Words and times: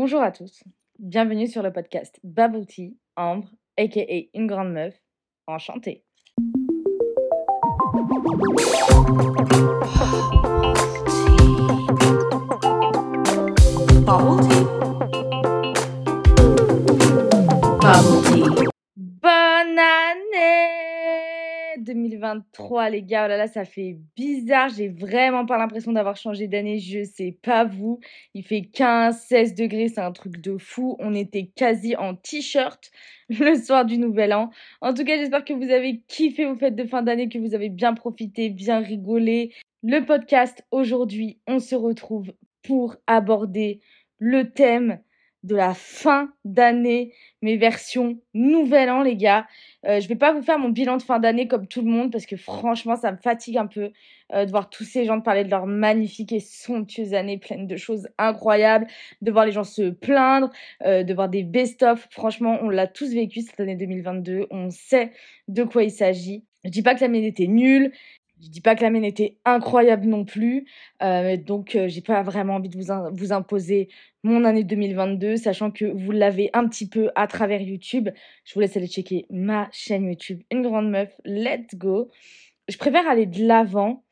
Bonjour 0.00 0.22
à 0.22 0.30
tous, 0.30 0.62
bienvenue 1.00 1.48
sur 1.48 1.60
le 1.60 1.72
podcast 1.72 2.20
Bubble 2.22 2.66
Tea, 2.66 2.96
Ambre, 3.16 3.48
aka 3.76 4.00
une 4.32 4.46
grande 4.46 4.72
meuf, 4.72 4.94
enchantée. 5.48 6.04
2023 21.94 22.90
les 22.90 23.02
gars, 23.02 23.24
oh 23.24 23.28
là 23.28 23.36
là 23.36 23.46
ça 23.46 23.64
fait 23.64 23.98
bizarre, 24.16 24.68
j'ai 24.68 24.88
vraiment 24.88 25.46
pas 25.46 25.58
l'impression 25.58 25.92
d'avoir 25.92 26.16
changé 26.16 26.46
d'année, 26.46 26.78
je 26.78 27.02
sais 27.02 27.36
pas 27.42 27.64
vous, 27.64 28.00
il 28.34 28.44
fait 28.44 28.60
15-16 28.60 29.54
degrés, 29.54 29.88
c'est 29.88 30.00
un 30.00 30.12
truc 30.12 30.40
de 30.40 30.58
fou, 30.58 30.96
on 31.00 31.14
était 31.14 31.46
quasi 31.46 31.96
en 31.96 32.14
t-shirt 32.14 32.90
le 33.28 33.54
soir 33.54 33.84
du 33.84 33.98
nouvel 33.98 34.32
an. 34.32 34.50
En 34.80 34.94
tout 34.94 35.04
cas 35.04 35.16
j'espère 35.16 35.44
que 35.44 35.52
vous 35.52 35.70
avez 35.70 36.02
kiffé 36.08 36.44
vos 36.46 36.56
fêtes 36.56 36.76
de 36.76 36.84
fin 36.84 37.02
d'année, 37.02 37.28
que 37.28 37.38
vous 37.38 37.54
avez 37.54 37.68
bien 37.68 37.94
profité, 37.94 38.50
bien 38.50 38.80
rigolé. 38.80 39.52
Le 39.82 40.04
podcast 40.04 40.64
aujourd'hui, 40.70 41.38
on 41.46 41.58
se 41.58 41.74
retrouve 41.74 42.32
pour 42.62 42.96
aborder 43.06 43.80
le 44.18 44.50
thème 44.50 45.00
de 45.44 45.54
la 45.54 45.74
fin 45.74 46.32
d'année, 46.44 47.14
mes 47.42 47.56
versions 47.56 48.18
nouvel 48.34 48.90
an, 48.90 49.02
les 49.02 49.16
gars. 49.16 49.46
Euh, 49.86 50.00
je 50.00 50.08
vais 50.08 50.16
pas 50.16 50.32
vous 50.32 50.42
faire 50.42 50.58
mon 50.58 50.68
bilan 50.68 50.96
de 50.96 51.02
fin 51.02 51.18
d'année 51.18 51.46
comme 51.46 51.66
tout 51.68 51.82
le 51.82 51.90
monde 51.90 52.10
parce 52.10 52.26
que 52.26 52.36
franchement, 52.36 52.96
ça 52.96 53.12
me 53.12 53.16
fatigue 53.16 53.56
un 53.56 53.66
peu 53.66 53.90
euh, 54.32 54.44
de 54.44 54.50
voir 54.50 54.68
tous 54.68 54.84
ces 54.84 55.04
gens 55.04 55.20
parler 55.20 55.44
de 55.44 55.50
leur 55.50 55.66
magnifique 55.66 56.32
et 56.32 56.40
somptueuse 56.40 57.14
année 57.14 57.38
pleine 57.38 57.66
de 57.66 57.76
choses 57.76 58.08
incroyables, 58.18 58.86
de 59.22 59.30
voir 59.30 59.46
les 59.46 59.52
gens 59.52 59.64
se 59.64 59.90
plaindre, 59.90 60.50
euh, 60.84 61.04
de 61.04 61.14
voir 61.14 61.28
des 61.28 61.44
best-of. 61.44 62.08
Franchement, 62.10 62.58
on 62.62 62.68
l'a 62.68 62.86
tous 62.86 63.12
vécu 63.12 63.40
cette 63.40 63.60
année 63.60 63.76
2022. 63.76 64.46
On 64.50 64.70
sait 64.70 65.12
de 65.46 65.62
quoi 65.62 65.84
il 65.84 65.92
s'agit. 65.92 66.44
Je 66.64 66.70
dis 66.70 66.82
pas 66.82 66.94
que 66.94 67.00
la 67.00 67.08
mienne 67.08 67.24
était 67.24 67.46
nulle. 67.46 67.92
Je 68.40 68.48
dis 68.48 68.60
pas 68.60 68.76
que 68.76 68.82
la 68.82 68.90
mienne 68.90 69.04
était 69.04 69.38
incroyable 69.44 70.06
non 70.06 70.24
plus, 70.24 70.66
euh, 71.02 71.36
donc 71.36 71.74
euh, 71.74 71.88
j'ai 71.88 72.02
pas 72.02 72.22
vraiment 72.22 72.56
envie 72.56 72.68
de 72.68 72.78
vous, 72.78 72.92
vous 73.12 73.32
imposer 73.32 73.88
mon 74.22 74.44
année 74.44 74.64
2022, 74.64 75.36
sachant 75.36 75.70
que 75.70 75.84
vous 75.84 76.10
l'avez 76.12 76.50
un 76.52 76.68
petit 76.68 76.88
peu 76.88 77.10
à 77.14 77.26
travers 77.26 77.60
YouTube. 77.60 78.10
Je 78.44 78.54
vous 78.54 78.60
laisse 78.60 78.76
aller 78.76 78.86
checker 78.86 79.26
ma 79.30 79.68
chaîne 79.72 80.06
YouTube, 80.06 80.42
une 80.50 80.62
grande 80.62 80.90
meuf. 80.90 81.10
Let's 81.24 81.74
go. 81.74 82.10
Je 82.68 82.76
préfère 82.76 83.08
aller 83.08 83.26
de 83.26 83.44
l'avant, 83.44 84.04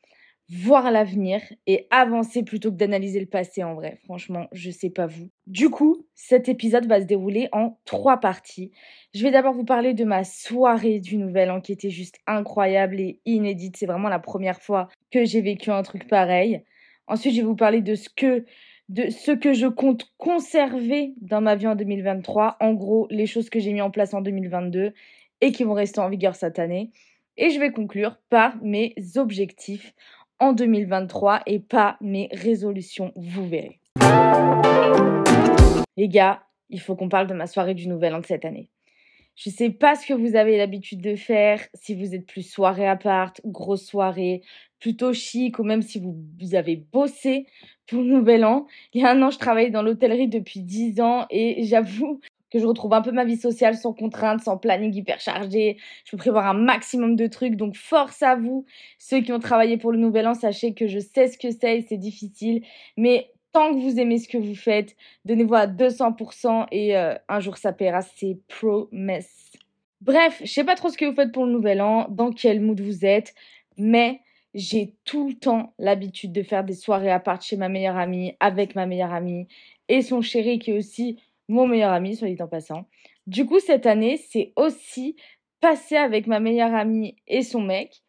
voir 0.49 0.91
l'avenir 0.91 1.41
et 1.65 1.87
avancer 1.91 2.43
plutôt 2.43 2.71
que 2.71 2.77
d'analyser 2.77 3.19
le 3.19 3.27
passé 3.27 3.63
en 3.63 3.75
vrai. 3.75 3.99
Franchement, 4.05 4.47
je 4.51 4.71
sais 4.71 4.89
pas 4.89 5.05
vous. 5.05 5.29
Du 5.45 5.69
coup, 5.69 6.06
cet 6.19 6.49
épisode 6.49 6.87
va 6.87 6.99
se 6.99 7.05
dérouler 7.05 7.47
en 7.51 7.77
trois 7.85 8.17
parties. 8.17 8.71
Je 9.13 9.21
vais 9.21 9.29
d'abord 9.29 9.53
vous 9.53 9.63
parler 9.63 9.93
de 9.93 10.03
ma 10.03 10.23
soirée 10.23 10.99
du 10.99 11.15
Nouvel 11.15 11.51
An 11.51 11.61
qui 11.61 11.71
était 11.71 11.91
juste 11.91 12.17
incroyable 12.25 12.99
et 12.99 13.21
inédite. 13.25 13.77
C'est 13.77 13.85
vraiment 13.85 14.09
la 14.09 14.17
première 14.17 14.59
fois 14.59 14.89
que 15.11 15.25
j'ai 15.25 15.41
vécu 15.41 15.69
un 15.69 15.83
truc 15.83 16.07
pareil. 16.07 16.63
Ensuite, 17.05 17.35
je 17.35 17.41
vais 17.41 17.45
vous 17.45 17.55
parler 17.55 17.81
de 17.81 17.93
ce 17.93 18.09
que 18.09 18.45
de 18.89 19.09
ce 19.09 19.31
que 19.31 19.53
je 19.53 19.67
compte 19.67 20.11
conserver 20.17 21.13
dans 21.21 21.39
ma 21.39 21.55
vie 21.55 21.67
en 21.67 21.75
2023. 21.75 22.57
En 22.61 22.73
gros, 22.73 23.07
les 23.11 23.27
choses 23.27 23.51
que 23.51 23.59
j'ai 23.59 23.71
mis 23.71 23.81
en 23.81 23.91
place 23.91 24.15
en 24.15 24.21
2022 24.21 24.93
et 25.41 25.51
qui 25.51 25.63
vont 25.63 25.73
rester 25.73 25.99
en 25.99 26.09
vigueur 26.09 26.35
cette 26.35 26.57
année. 26.57 26.89
Et 27.37 27.51
je 27.51 27.59
vais 27.59 27.71
conclure 27.71 28.17
par 28.29 28.55
mes 28.63 28.95
objectifs 29.17 29.93
en 30.39 30.53
2023 30.53 31.43
et 31.45 31.59
pas 31.59 31.97
mes 32.01 32.29
résolutions, 32.31 33.11
vous 33.15 33.47
verrez. 33.47 33.79
Les 35.97 36.07
gars, 36.07 36.43
il 36.69 36.79
faut 36.79 36.95
qu'on 36.95 37.09
parle 37.09 37.27
de 37.27 37.33
ma 37.33 37.47
soirée 37.47 37.73
du 37.73 37.87
Nouvel 37.87 38.13
An 38.15 38.19
de 38.19 38.25
cette 38.25 38.45
année. 38.45 38.69
Je 39.35 39.51
sais 39.51 39.69
pas 39.69 39.95
ce 39.95 40.07
que 40.07 40.13
vous 40.13 40.35
avez 40.35 40.57
l'habitude 40.57 41.01
de 41.01 41.15
faire, 41.15 41.61
si 41.75 41.93
vous 41.93 42.15
êtes 42.15 42.25
plus 42.25 42.49
soirée 42.49 42.87
à 42.87 42.95
part, 42.95 43.33
grosse 43.45 43.85
soirée, 43.85 44.41
plutôt 44.79 45.13
chic, 45.13 45.59
ou 45.59 45.63
même 45.63 45.83
si 45.83 45.99
vous, 45.99 46.17
vous 46.39 46.55
avez 46.55 46.75
bossé 46.75 47.45
pour 47.87 48.01
le 48.01 48.07
Nouvel 48.07 48.45
An. 48.45 48.65
Il 48.93 49.01
y 49.01 49.05
a 49.05 49.11
un 49.11 49.21
an, 49.21 49.29
je 49.29 49.37
travaillais 49.37 49.69
dans 49.69 49.83
l'hôtellerie 49.83 50.27
depuis 50.27 50.61
10 50.61 51.01
ans 51.01 51.27
et 51.29 51.63
j'avoue 51.65 52.19
que 52.51 52.59
je 52.59 52.65
retrouve 52.65 52.93
un 52.93 53.01
peu 53.01 53.11
ma 53.11 53.25
vie 53.25 53.37
sociale 53.37 53.75
sans 53.75 53.93
contrainte, 53.93 54.41
sans 54.41 54.57
planning 54.57 54.93
hyper 54.93 55.19
chargé. 55.19 55.77
Je 56.05 56.11
peux 56.11 56.17
prévoir 56.17 56.47
un 56.47 56.53
maximum 56.53 57.15
de 57.15 57.27
trucs, 57.27 57.55
donc 57.55 57.75
force 57.75 58.23
à 58.23 58.35
vous. 58.35 58.65
Ceux 58.97 59.21
qui 59.21 59.31
ont 59.33 59.39
travaillé 59.39 59.77
pour 59.77 59.91
le 59.91 59.99
Nouvel 59.99 60.27
An, 60.27 60.33
sachez 60.33 60.73
que 60.73 60.87
je 60.87 60.99
sais 60.99 61.27
ce 61.27 61.37
que 61.37 61.51
c'est 61.51 61.79
et 61.79 61.85
c'est 61.87 61.97
difficile, 61.97 62.63
mais 62.95 63.31
tant 63.57 63.73
que 63.73 63.79
vous 63.79 63.99
aimez 63.99 64.19
ce 64.19 64.27
que 64.27 64.37
vous 64.37 64.53
faites, 64.53 64.95
donnez-vous 65.25 65.55
à 65.55 65.65
200% 65.65 66.67
et 66.71 66.95
euh, 66.95 67.15
un 67.27 67.39
jour 67.39 67.57
ça 67.57 67.73
paiera, 67.73 68.03
c'est 68.03 68.37
promesse. 68.47 69.51
Bref, 69.99 70.39
je 70.45 70.51
sais 70.51 70.63
pas 70.63 70.75
trop 70.75 70.89
ce 70.89 70.97
que 70.97 71.05
vous 71.05 71.15
faites 71.15 71.31
pour 71.31 71.47
le 71.47 71.53
nouvel 71.53 71.81
an, 71.81 72.05
dans 72.07 72.31
quel 72.31 72.61
mood 72.61 72.79
vous 72.79 73.03
êtes, 73.03 73.33
mais 73.75 74.19
j'ai 74.53 74.93
tout 75.05 75.29
le 75.29 75.33
temps 75.33 75.73
l'habitude 75.79 76.33
de 76.33 76.43
faire 76.43 76.63
des 76.63 76.75
soirées 76.75 77.09
à 77.09 77.19
part 77.19 77.41
chez 77.41 77.57
ma 77.57 77.67
meilleure 77.67 77.97
amie, 77.97 78.35
avec 78.39 78.75
ma 78.75 78.85
meilleure 78.85 79.11
amie 79.11 79.47
et 79.89 80.03
son 80.03 80.21
chéri 80.21 80.59
qui 80.59 80.69
est 80.69 80.77
aussi 80.77 81.19
mon 81.47 81.65
meilleur 81.65 81.93
ami, 81.93 82.15
soit 82.15 82.27
dit 82.27 82.39
en 82.39 82.47
passant. 82.47 82.85
Du 83.25 83.47
coup, 83.47 83.59
cette 83.59 83.87
année, 83.87 84.17
c'est 84.29 84.53
aussi 84.55 85.15
passé 85.61 85.95
avec 85.95 86.27
ma 86.27 86.39
meilleure 86.39 86.75
amie 86.75 87.15
et 87.27 87.41
son 87.41 87.61
mec 87.61 88.03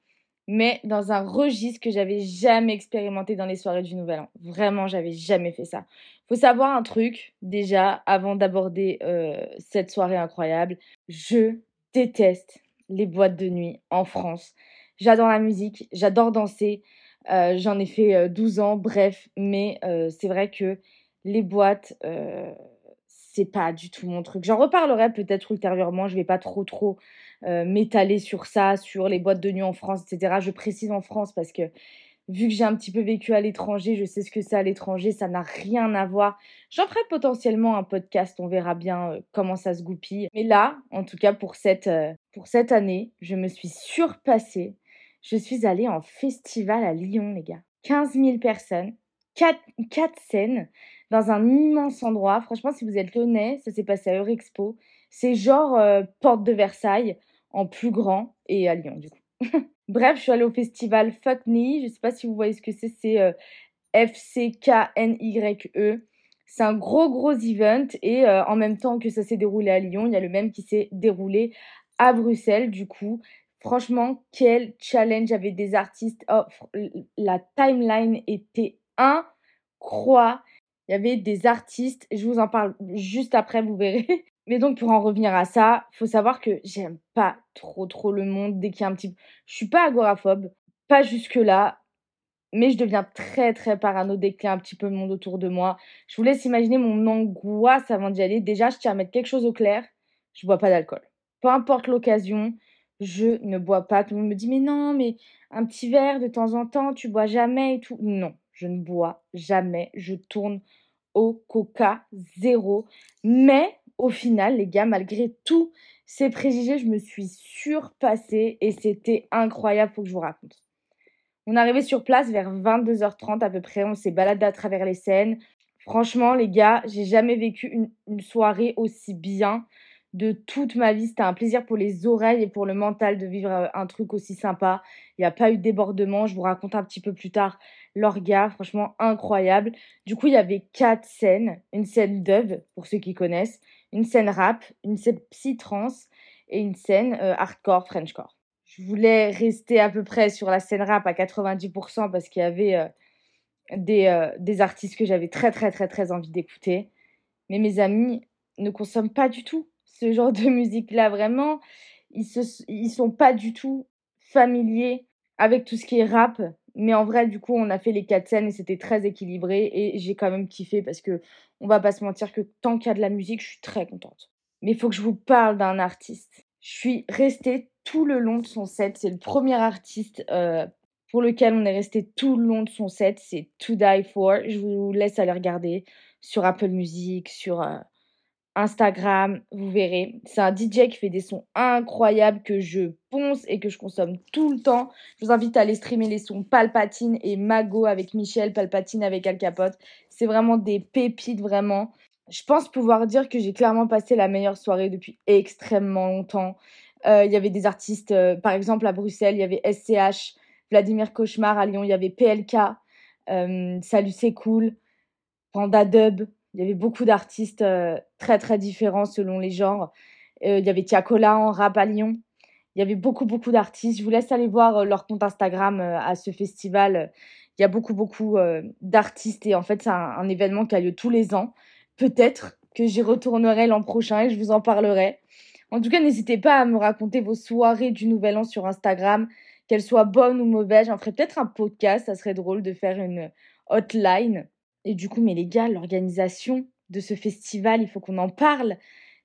mais 0.48 0.81
dans 0.82 1.12
un 1.12 1.20
registre 1.20 1.78
que 1.81 1.91
j'avais 1.91 2.20
jamais 2.20 2.72
expérimenté 2.75 3.36
dans 3.36 3.47
les 3.47 3.54
soirées 3.54 3.82
du 3.82 3.94
Nouvel 3.94 4.20
An. 4.20 4.28
Vraiment, 4.41 4.88
j'avais 4.88 5.12
jamais 5.12 5.53
fait 5.53 5.66
ça. 5.66 5.84
Faut 6.28 6.34
savoir 6.34 6.75
un 6.76 6.82
truc 6.82 7.34
déjà 7.42 8.03
avant 8.06 8.34
d'aborder 8.34 8.98
euh, 9.03 9.37
cette 9.58 9.91
soirée 9.91 10.16
incroyable. 10.16 10.78
Je 11.08 11.58
déteste 11.94 12.58
les 12.88 13.06
boîtes 13.06 13.37
de 13.37 13.48
nuit 13.48 13.81
en 13.91 14.04
France. 14.04 14.54
J'adore 14.97 15.28
la 15.28 15.38
musique, 15.38 15.88
j'adore 15.92 16.32
danser. 16.32 16.82
euh, 17.31 17.56
J'en 17.58 17.78
ai 17.78 17.87
fait 17.87 18.14
euh, 18.14 18.28
12 18.28 18.58
ans, 18.58 18.76
bref, 18.76 19.28
mais 19.37 19.78
euh, 19.84 20.08
c'est 20.10 20.28
vrai 20.28 20.50
que 20.50 20.78
les 21.25 21.42
boîtes, 21.42 21.94
euh, 22.04 22.50
c'est 23.38 23.44
pas 23.44 23.72
du 23.72 23.88
tout 23.91 24.09
mon 24.09 24.25
truc. 24.25 24.43
J'en 24.44 24.56
reparlerai 24.56 25.12
peut-être 25.12 25.53
ultérieurement. 25.53 26.09
Je 26.09 26.16
vais 26.16 26.25
pas 26.25 26.38
trop 26.38 26.65
trop 26.65 26.99
euh, 27.44 27.65
m'étaler 27.65 28.19
sur 28.19 28.47
ça, 28.47 28.76
sur 28.76 29.09
les 29.09 29.21
boîtes 29.21 29.41
de 29.41 29.53
nuit 29.53 29.62
en 29.62 29.72
France, 29.72 30.03
etc. 30.10 30.38
Je 30.41 30.50
précise 30.50 30.91
en 30.91 31.00
France 31.00 31.32
parce 31.32 31.53
que 31.53 31.71
vu 32.28 32.49
que 32.49 32.54
j'ai 32.54 32.65
un 32.65 32.75
petit 32.75 32.91
peu 32.91 33.00
vécu 33.00 33.34
à 33.34 33.41
l'étranger, 33.41 33.94
je 33.94 34.04
sais 34.04 34.22
ce 34.22 34.32
que 34.32 34.41
c'est 34.41 34.56
à 34.56 34.65
l'étranger, 34.65 35.12
ça 35.12 35.28
n'a 35.28 35.43
rien 35.43 35.94
à 35.94 36.04
voir. 36.04 36.37
J'en 36.71 36.88
ferai 36.88 36.99
potentiellement 37.09 37.76
un 37.76 37.84
podcast, 37.84 38.41
on 38.41 38.49
verra 38.49 38.75
bien 38.75 39.12
euh, 39.12 39.21
comment 39.31 39.56
ça 39.56 39.72
se 39.72 39.84
goupille. 39.84 40.28
Mais 40.34 40.43
là, 40.43 40.76
en 40.91 41.05
tout 41.05 41.16
cas 41.16 41.32
pour 41.32 41.55
cette, 41.55 41.87
euh, 41.87 42.12
pour 42.32 42.49
cette 42.49 42.72
année, 42.72 43.12
je 43.20 43.37
me 43.37 43.47
suis 43.47 43.69
surpassée. 43.69 44.75
Je 45.22 45.37
suis 45.37 45.65
allée 45.65 45.87
en 45.87 46.03
festival 46.03 46.82
à 46.82 46.93
Lyon, 46.93 47.34
les 47.34 47.44
gars. 47.44 47.62
15 47.84 48.15
000 48.15 48.38
personnes, 48.38 48.94
4, 49.37 49.56
4 49.91 50.12
scènes, 50.28 50.69
dans 51.10 51.30
un 51.30 51.48
immense 51.48 52.02
endroit. 52.02 52.41
Franchement, 52.41 52.72
si 52.72 52.84
vous 52.84 52.98
êtes 52.98 53.14
lyonnais, 53.14 53.60
ça 53.64 53.70
s'est 53.70 53.84
passé 53.84 54.10
à 54.10 54.19
Eurexpo. 54.19 54.76
C'est 55.10 55.34
genre 55.34 55.76
euh, 55.76 56.02
Porte 56.20 56.44
de 56.44 56.52
Versailles 56.52 57.16
en 57.50 57.66
plus 57.66 57.91
grand 57.91 58.34
et 58.46 58.69
à 58.69 58.74
Lyon 58.74 58.96
du 58.96 59.08
coup. 59.10 59.19
Bref, 59.88 60.16
je 60.16 60.22
suis 60.22 60.32
allée 60.32 60.44
au 60.44 60.52
festival 60.52 61.12
Fuck 61.24 61.46
Me. 61.46 61.82
Je 61.82 61.88
sais 61.88 62.00
pas 62.00 62.10
si 62.10 62.26
vous 62.26 62.34
voyez 62.34 62.52
ce 62.52 62.60
que 62.60 62.72
c'est. 62.72 62.88
C'est 62.88 63.20
euh, 63.20 63.32
F-C-K-N-Y-E. 63.94 65.69
C'est 66.46 66.62
un 66.62 66.74
gros 66.74 67.10
gros 67.10 67.32
event 67.32 67.86
et 68.02 68.26
euh, 68.26 68.44
en 68.44 68.56
même 68.56 68.78
temps 68.78 68.98
que 68.98 69.10
ça 69.10 69.22
s'est 69.22 69.36
déroulé 69.36 69.70
à 69.70 69.78
Lyon, 69.78 70.06
il 70.06 70.12
y 70.12 70.16
a 70.16 70.20
le 70.20 70.28
même 70.30 70.50
qui 70.50 70.62
s'est 70.62 70.88
déroulé 70.92 71.52
à 71.98 72.12
Bruxelles 72.12 72.70
du 72.70 72.86
coup. 72.86 73.20
Franchement, 73.60 74.22
quel 74.32 74.75
challenge 74.78 75.32
avec 75.32 75.56
des 75.56 75.75
artistes. 75.75 76.25
Oh, 76.30 76.44
la 77.16 77.40
timeline 77.56 78.22
était 78.26 78.78
incroyable. 78.96 80.40
Il 80.88 80.93
y 80.93 80.94
avait 80.94 81.16
des 81.16 81.47
artistes, 81.47 82.06
je 82.10 82.26
vous 82.26 82.38
en 82.38 82.49
parle 82.49 82.75
juste 82.94 83.34
après, 83.34 83.62
vous 83.62 83.76
verrez. 83.76 84.06
Mais 84.46 84.58
donc 84.58 84.79
pour 84.79 84.90
en 84.90 85.00
revenir 85.00 85.35
à 85.35 85.44
ça, 85.44 85.85
faut 85.93 86.06
savoir 86.06 86.40
que 86.40 86.61
j'aime 86.64 86.99
pas 87.12 87.37
trop 87.52 87.87
trop 87.87 88.12
le 88.12 88.25
monde 88.25 88.58
dès 88.58 88.70
qu'il 88.70 88.81
y 88.81 88.85
a 88.85 88.88
un 88.88 88.94
petit 88.94 89.14
je 89.44 89.56
suis 89.56 89.69
pas 89.69 89.87
agoraphobe, 89.87 90.50
pas 90.88 91.02
jusque 91.02 91.35
là, 91.35 91.81
mais 92.55 92.70
je 92.70 92.79
deviens 92.79 93.05
très 93.14 93.52
très 93.52 93.79
parano 93.79 94.17
dès 94.17 94.32
qu'il 94.32 94.44
y 94.44 94.46
a 94.46 94.52
un 94.52 94.58
petit 94.58 94.76
peu 94.76 94.88
de 94.88 94.94
monde 94.94 95.11
autour 95.11 95.38
de 95.38 95.49
moi. 95.49 95.76
Je 96.06 96.17
vous 96.17 96.23
laisse 96.23 96.46
imaginer 96.46 96.79
mon 96.79 97.06
angoisse 97.06 97.90
avant 97.90 98.08
d'y 98.08 98.23
aller. 98.23 98.40
Déjà, 98.40 98.70
je 98.70 98.79
tiens 98.79 98.93
à 98.93 98.94
mettre 98.94 99.11
quelque 99.11 99.26
chose 99.26 99.44
au 99.44 99.52
clair, 99.52 99.85
je 100.32 100.46
bois 100.46 100.58
pas 100.58 100.70
d'alcool. 100.70 101.02
Peu 101.43 101.49
importe 101.49 101.87
l'occasion, 101.87 102.55
je 103.00 103.38
ne 103.44 103.58
bois 103.58 103.87
pas. 103.87 104.05
Tout 104.05 104.14
le 104.14 104.23
monde 104.23 104.31
me 104.31 104.35
dit 104.35 104.49
mais 104.49 104.61
non, 104.61 104.94
mais 104.94 105.17
un 105.50 105.67
petit 105.67 105.90
verre 105.90 106.20
de 106.20 106.29
temps 106.29 106.55
en 106.55 106.67
temps, 106.67 106.94
tu 106.94 107.08
bois 107.08 107.26
jamais 107.26 107.76
et 107.76 107.81
tout. 107.81 107.99
Non, 108.00 108.35
je 108.58 108.66
ne 108.66 108.82
bois 108.82 109.22
jamais, 109.34 109.93
je 109.94 110.14
tourne 110.14 110.60
au 111.14 111.44
coca 111.46 112.02
zéro. 112.38 112.87
Mais 113.22 113.78
au 113.99 114.08
final, 114.08 114.56
les 114.56 114.66
gars, 114.66 114.84
malgré 114.84 115.32
tous 115.44 115.72
ces 116.06 116.28
préjugés, 116.28 116.78
je 116.78 116.87
me 116.87 116.99
suis 116.99 117.28
surpassée 117.28 118.58
et 118.60 118.72
c'était 118.72 119.28
incroyable, 119.31 119.93
faut 119.94 120.02
que 120.02 120.08
je 120.08 120.12
vous 120.12 120.20
raconte. 120.20 120.60
On 121.46 121.55
est 121.55 121.60
arrivé 121.60 121.82
sur 121.82 122.02
place 122.02 122.31
vers 122.31 122.52
22h30 122.52 123.44
à 123.44 123.50
peu 123.50 123.60
près, 123.60 123.84
on 123.84 123.94
s'est 123.94 124.10
baladé 124.10 124.44
à 124.44 124.52
travers 124.52 124.84
les 124.84 124.94
scènes. 124.94 125.38
Franchement, 125.78 126.34
les 126.34 126.49
gars, 126.49 126.82
j'ai 126.87 127.04
jamais 127.04 127.37
vécu 127.37 127.69
une, 127.69 127.90
une 128.08 128.20
soirée 128.20 128.75
aussi 128.76 129.14
bien 129.14 129.64
de 130.19 130.32
toute 130.32 130.75
ma 130.75 130.93
vie. 130.93 131.06
C'était 131.06 131.23
un 131.23 131.32
plaisir 131.32 131.65
pour 131.65 131.76
les 131.76 132.06
oreilles 132.06 132.43
et 132.43 132.49
pour 132.49 132.67
le 132.67 132.75
mental 132.75 133.17
de 133.19 133.26
vivre 133.26 133.50
euh, 133.50 133.69
un 133.73 133.87
truc 133.87 134.12
aussi 134.12 134.35
sympa. 134.35 134.82
Il 135.17 135.23
n'y 135.23 135.26
a 135.26 135.31
pas 135.31 135.50
eu 135.50 135.56
de 135.56 135.62
débordement. 135.62 136.26
Je 136.26 136.35
vous 136.35 136.43
raconte 136.43 136.75
un 136.75 136.82
petit 136.82 137.00
peu 137.00 137.15
plus 137.15 137.31
tard 137.31 137.59
l'orga, 137.94 138.50
franchement 138.50 138.94
incroyable. 138.99 139.73
Du 140.06 140.17
coup, 140.17 140.26
il 140.26 140.35
y 140.35 140.37
avait 140.37 140.67
quatre 140.73 141.05
scènes. 141.05 141.62
Une 141.73 141.87
scène 141.87 142.23
dub, 142.23 142.61
pour 142.75 142.87
ceux 142.87 142.99
qui 142.99 143.15
connaissent, 143.15 143.61
une 143.93 144.05
scène 144.05 144.29
rap, 144.29 144.65
une 144.85 144.97
scène 144.97 145.20
psy-trance 145.31 146.09
et 146.49 146.61
une 146.61 146.75
scène 146.75 147.17
euh, 147.21 147.35
hardcore, 147.38 147.87
Frenchcore. 147.87 148.37
Je 148.64 148.82
voulais 148.82 149.31
rester 149.31 149.81
à 149.81 149.88
peu 149.88 150.05
près 150.05 150.29
sur 150.29 150.50
la 150.50 150.61
scène 150.61 150.82
rap 150.82 151.06
à 151.06 151.12
90% 151.12 152.11
parce 152.11 152.29
qu'il 152.29 152.43
y 152.43 152.44
avait 152.44 152.75
euh, 152.75 152.88
des, 153.76 154.31
des 154.38 154.61
artistes 154.61 154.99
que 154.99 155.05
j'avais 155.05 155.29
très 155.29 155.53
très 155.53 155.71
très 155.71 155.88
très 155.88 156.11
envie 156.12 156.31
d'écouter. 156.31 156.91
Mais 157.49 157.59
mes 157.59 157.79
amis 157.79 158.21
ne 158.59 158.71
consomment 158.71 159.12
pas 159.12 159.29
du 159.29 159.44
tout 159.44 159.69
ce 159.99 160.12
genre 160.12 160.33
de 160.33 160.49
musique-là. 160.49 161.09
Vraiment, 161.09 161.61
ils 162.11 162.25
se, 162.25 162.43
sont 162.89 163.11
pas 163.11 163.33
du 163.33 163.53
tout 163.53 163.87
familiers 164.21 165.06
avec 165.37 165.65
tout 165.65 165.77
ce 165.77 165.87
qui 165.87 165.99
est 165.99 166.05
rap. 166.05 166.41
Mais 166.75 166.95
en 166.95 167.05
vrai, 167.05 167.27
du 167.27 167.41
coup, 167.41 167.55
on 167.56 167.71
a 167.71 167.79
fait 167.79 167.93
les 167.93 168.06
quatre 168.06 168.29
scènes 168.29 168.49
et 168.49 168.53
c'était 168.53 168.77
très 168.77 169.05
équilibré. 169.05 169.71
Et 169.73 169.99
j'ai 169.99 170.15
quand 170.15 170.31
même 170.31 170.49
kiffé 170.49 170.83
parce 170.83 171.00
que 171.00 171.21
on 171.61 171.67
va 171.67 171.81
pas 171.81 171.93
se 171.93 172.05
mentir 172.05 172.33
que 172.33 172.43
tant 172.61 172.79
qu'il 172.79 172.89
y 172.89 172.91
a 172.91 172.95
de 172.95 173.00
la 173.00 173.11
musique, 173.11 173.43
je 173.43 173.49
suis 173.49 173.61
très 173.61 173.87
contente. 173.87 174.31
Mais 174.62 174.73
il 174.73 174.79
faut 174.79 174.89
que 174.89 174.95
je 174.95 175.03
vous 175.03 175.15
parle 175.15 175.59
d'un 175.59 175.79
artiste. 175.79 176.47
Je 176.61 176.71
suis 176.71 177.05
restée 177.09 177.71
tout 177.85 178.05
le 178.05 178.19
long 178.19 178.39
de 178.39 178.47
son 178.47 178.65
set. 178.65 178.99
C'est 178.99 179.11
le 179.11 179.19
premier 179.19 179.55
artiste 179.55 180.25
euh, 180.31 180.67
pour 181.11 181.23
lequel 181.23 181.55
on 181.55 181.65
est 181.65 181.75
resté 181.75 182.09
tout 182.17 182.37
le 182.37 182.45
long 182.45 182.62
de 182.62 182.69
son 182.69 182.89
set. 182.89 183.19
C'est 183.19 183.50
To 183.59 183.75
Die 183.75 184.05
For. 184.12 184.41
Je 184.47 184.59
vous 184.59 184.93
laisse 184.93 185.19
aller 185.19 185.33
regarder 185.33 185.85
sur 186.21 186.45
Apple 186.45 186.69
Music, 186.69 187.29
sur, 187.29 187.62
euh, 187.62 187.79
Instagram, 188.58 189.40
vous 189.52 189.70
verrez. 189.70 190.20
C'est 190.25 190.40
un 190.40 190.55
DJ 190.55 190.88
qui 190.88 190.96
fait 190.99 191.10
des 191.10 191.20
sons 191.20 191.44
incroyables 191.55 192.43
que 192.43 192.58
je 192.58 192.90
ponce 193.10 193.44
et 193.46 193.60
que 193.60 193.69
je 193.69 193.78
consomme 193.78 194.19
tout 194.32 194.50
le 194.50 194.58
temps. 194.58 194.90
Je 195.20 195.26
vous 195.26 195.32
invite 195.32 195.56
à 195.56 195.60
aller 195.60 195.76
streamer 195.76 196.08
les 196.08 196.19
sons 196.19 196.43
Palpatine 196.43 197.19
et 197.22 197.37
Mago 197.37 197.87
avec 197.87 198.14
Michel, 198.14 198.52
Palpatine 198.52 199.05
avec 199.05 199.28
Al 199.28 199.38
Capote. 199.38 199.78
C'est 200.10 200.26
vraiment 200.26 200.56
des 200.56 200.81
pépites, 200.81 201.40
vraiment. 201.40 201.93
Je 202.28 202.43
pense 202.43 202.69
pouvoir 202.69 203.06
dire 203.06 203.28
que 203.28 203.38
j'ai 203.38 203.52
clairement 203.52 203.87
passé 203.87 204.16
la 204.16 204.26
meilleure 204.26 204.56
soirée 204.56 204.90
depuis 204.90 205.20
extrêmement 205.28 206.08
longtemps. 206.08 206.56
Euh, 207.06 207.25
il 207.25 207.31
y 207.31 207.37
avait 207.37 207.50
des 207.50 207.64
artistes, 207.64 208.11
euh, 208.11 208.34
par 208.34 208.52
exemple 208.52 208.88
à 208.88 208.93
Bruxelles, 208.93 209.37
il 209.37 209.40
y 209.40 209.44
avait 209.44 209.62
SCH, 209.64 210.34
Vladimir 210.72 211.12
Cauchemar 211.12 211.56
à 211.58 211.64
Lyon, 211.64 211.84
il 211.84 211.90
y 211.90 211.93
avait 211.93 212.11
PLK, 212.11 212.56
euh, 213.31 213.78
Salut 213.82 214.11
c'est 214.11 214.34
cool, 214.34 214.75
Panda 215.52 215.84
Dub, 215.84 216.26
il 216.54 216.61
y 216.61 216.62
avait 216.64 216.75
beaucoup 216.75 217.04
d'artistes 217.04 217.62
euh, 217.62 217.96
très 218.19 218.38
très 218.38 218.59
différents 218.59 219.05
selon 219.05 219.38
les 219.38 219.50
genres. 219.50 219.93
Euh, 220.44 220.59
il 220.59 220.67
y 220.67 220.70
avait 220.70 220.85
Tiakola 220.85 221.38
en 221.38 221.50
rap 221.50 221.76
à 221.76 221.85
Lyon. 221.85 222.19
Il 222.75 222.81
y 222.81 222.82
avait 222.82 222.94
beaucoup 222.94 223.26
beaucoup 223.26 223.50
d'artistes. 223.50 223.99
Je 223.99 224.05
vous 224.05 224.11
laisse 224.11 224.31
aller 224.32 224.47
voir 224.47 224.79
euh, 224.79 224.85
leur 224.85 225.06
compte 225.06 225.23
Instagram 225.23 225.81
à 225.81 226.15
ce 226.15 226.31
festival. 226.31 227.12
Il 227.59 227.62
y 227.62 227.65
a 227.65 227.69
beaucoup 227.69 227.94
beaucoup 227.94 228.37
d'artistes 228.81 229.44
et 229.44 229.56
en 229.56 229.62
fait 229.62 229.82
c'est 229.82 229.91
un, 229.91 230.29
événement 230.29 230.65
qui 230.65 230.76
a 230.76 230.81
lieu 230.81 230.94
tous 230.94 231.11
les 231.11 231.35
ans. 231.35 231.55
Peut-être 231.97 232.56
que 232.76 232.87
j'y 232.87 233.03
retournerai 233.03 233.67
l'an 233.67 233.82
prochain 233.82 234.21
et 234.21 234.31
je 234.31 234.38
vous 234.38 234.53
en 234.53 234.61
parlerai. 234.61 235.19
En 235.71 235.81
tout 235.81 235.91
cas, 235.91 236.00
n'hésitez 236.00 236.38
pas 236.38 236.59
à 236.59 236.64
me 236.64 236.79
raconter 236.79 237.21
vos 237.21 237.35
soirées 237.35 237.91
du 237.91 238.06
Nouvel 238.06 238.38
An 238.38 238.44
sur 238.44 238.67
Instagram, 238.67 239.29
qu'elles 239.67 239.82
soient 239.82 240.05
bonnes 240.05 240.41
ou 240.41 240.47
mauvaises. 240.47 240.87
J'en 240.87 240.97
ferai 240.97 241.12
peut-être 241.12 241.38
un 241.38 241.47
podcast, 241.47 242.06
ça 242.06 242.14
serait 242.14 242.35
drôle 242.35 242.62
de 242.62 242.73
faire 242.73 242.99
une 242.99 243.31
hotline. 243.69 244.49
Et 244.85 244.94
du 244.94 245.09
coup, 245.09 245.21
mais 245.21 245.35
les 245.35 245.47
gars, 245.47 245.69
l'organisation 245.69 246.67
de 246.90 247.00
ce 247.00 247.14
festival, 247.14 247.82
il 247.82 247.88
faut 247.88 248.00
qu'on 248.00 248.19
en 248.19 248.29
parle. 248.29 248.76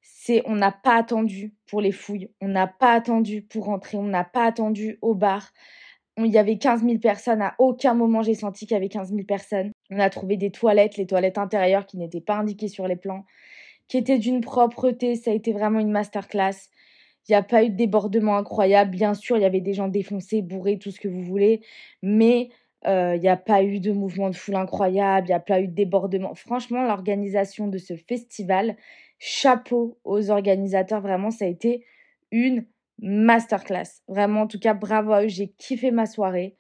C'est, 0.02 0.44
on 0.46 0.56
n'a 0.56 0.72
pas 0.72 0.96
attendu 0.96 1.54
pour 1.68 1.82
les 1.82 1.92
fouilles, 1.92 2.30
on 2.42 2.50
n'a 2.50 2.68
pas 2.68 2.94
attendu 2.94 3.42
pour 3.42 3.66
rentrer, 3.66 3.98
on 3.98 4.04
n'a 4.04 4.26
pas 4.26 4.46
attendu 4.46 4.98
au 5.02 5.16
bar. 5.16 5.52
Il 6.18 6.28
y 6.28 6.38
avait 6.38 6.58
15 6.58 6.84
000 6.84 7.00
personnes, 7.00 7.42
à 7.42 7.56
aucun 7.58 7.94
moment 7.94 8.22
j'ai 8.22 8.36
senti 8.36 8.68
qu'il 8.68 8.76
y 8.76 8.78
avait 8.78 8.90
15 8.90 9.10
000 9.10 9.24
personnes. 9.24 9.72
On 9.90 10.00
a 10.00 10.10
trouvé 10.10 10.38
des 10.38 10.52
toilettes, 10.52 10.98
les 10.98 11.08
toilettes 11.08 11.38
intérieures 11.38 11.86
qui 11.86 11.98
n'étaient 11.98 12.22
pas 12.22 12.36
indiquées 12.36 12.68
sur 12.68 12.88
les 12.88 12.98
plans, 12.98 13.26
qui 13.88 13.98
étaient 13.98 14.20
d'une 14.20 14.42
propreté, 14.42 15.16
ça 15.16 15.32
a 15.32 15.34
été 15.34 15.54
vraiment 15.54 15.80
une 15.80 15.92
masterclass. 15.92 16.70
Il 17.28 17.32
n'y 17.32 17.36
a 17.36 17.44
pas 17.44 17.64
eu 17.64 17.70
de 17.70 17.76
débordement 17.76 18.36
incroyable. 18.38 18.92
Bien 18.92 19.14
sûr, 19.14 19.38
il 19.38 19.44
y 19.44 19.46
avait 19.46 19.62
des 19.62 19.74
gens 19.74 19.88
défoncés, 19.88 20.42
bourrés, 20.42 20.78
tout 20.78 20.92
ce 20.92 21.00
que 21.00 21.08
vous 21.08 21.24
voulez. 21.24 21.62
Mais 22.02 22.50
il 22.86 22.90
euh, 22.90 23.18
n'y 23.18 23.30
a 23.30 23.38
pas 23.38 23.64
eu 23.64 23.80
de 23.80 23.92
mouvement 23.92 24.30
de 24.30 24.36
foule 24.36 24.56
incroyable, 24.56 25.28
il 25.28 25.32
n'y 25.32 25.36
a 25.36 25.40
pas 25.40 25.62
eu 25.62 25.68
de 25.68 25.74
débordement. 25.74 26.36
Franchement, 26.36 26.84
l'organisation 26.84 27.68
de 27.68 27.78
ce 27.78 27.96
festival, 27.96 28.76
chapeau 29.20 29.98
aux 30.04 30.32
organisateurs, 30.32 31.02
vraiment, 31.02 31.32
ça 31.32 31.46
a 31.46 31.48
été 31.48 31.86
une 32.32 32.66
masterclass. 33.02 34.02
Vraiment, 34.08 34.42
en 34.42 34.48
tout 34.48 34.60
cas, 34.60 34.74
bravo 34.74 35.14
à 35.14 35.24
eux, 35.24 35.30
j'ai 35.30 35.50
kiffé 35.50 35.92
ma 35.92 36.06
soirée. 36.06 36.56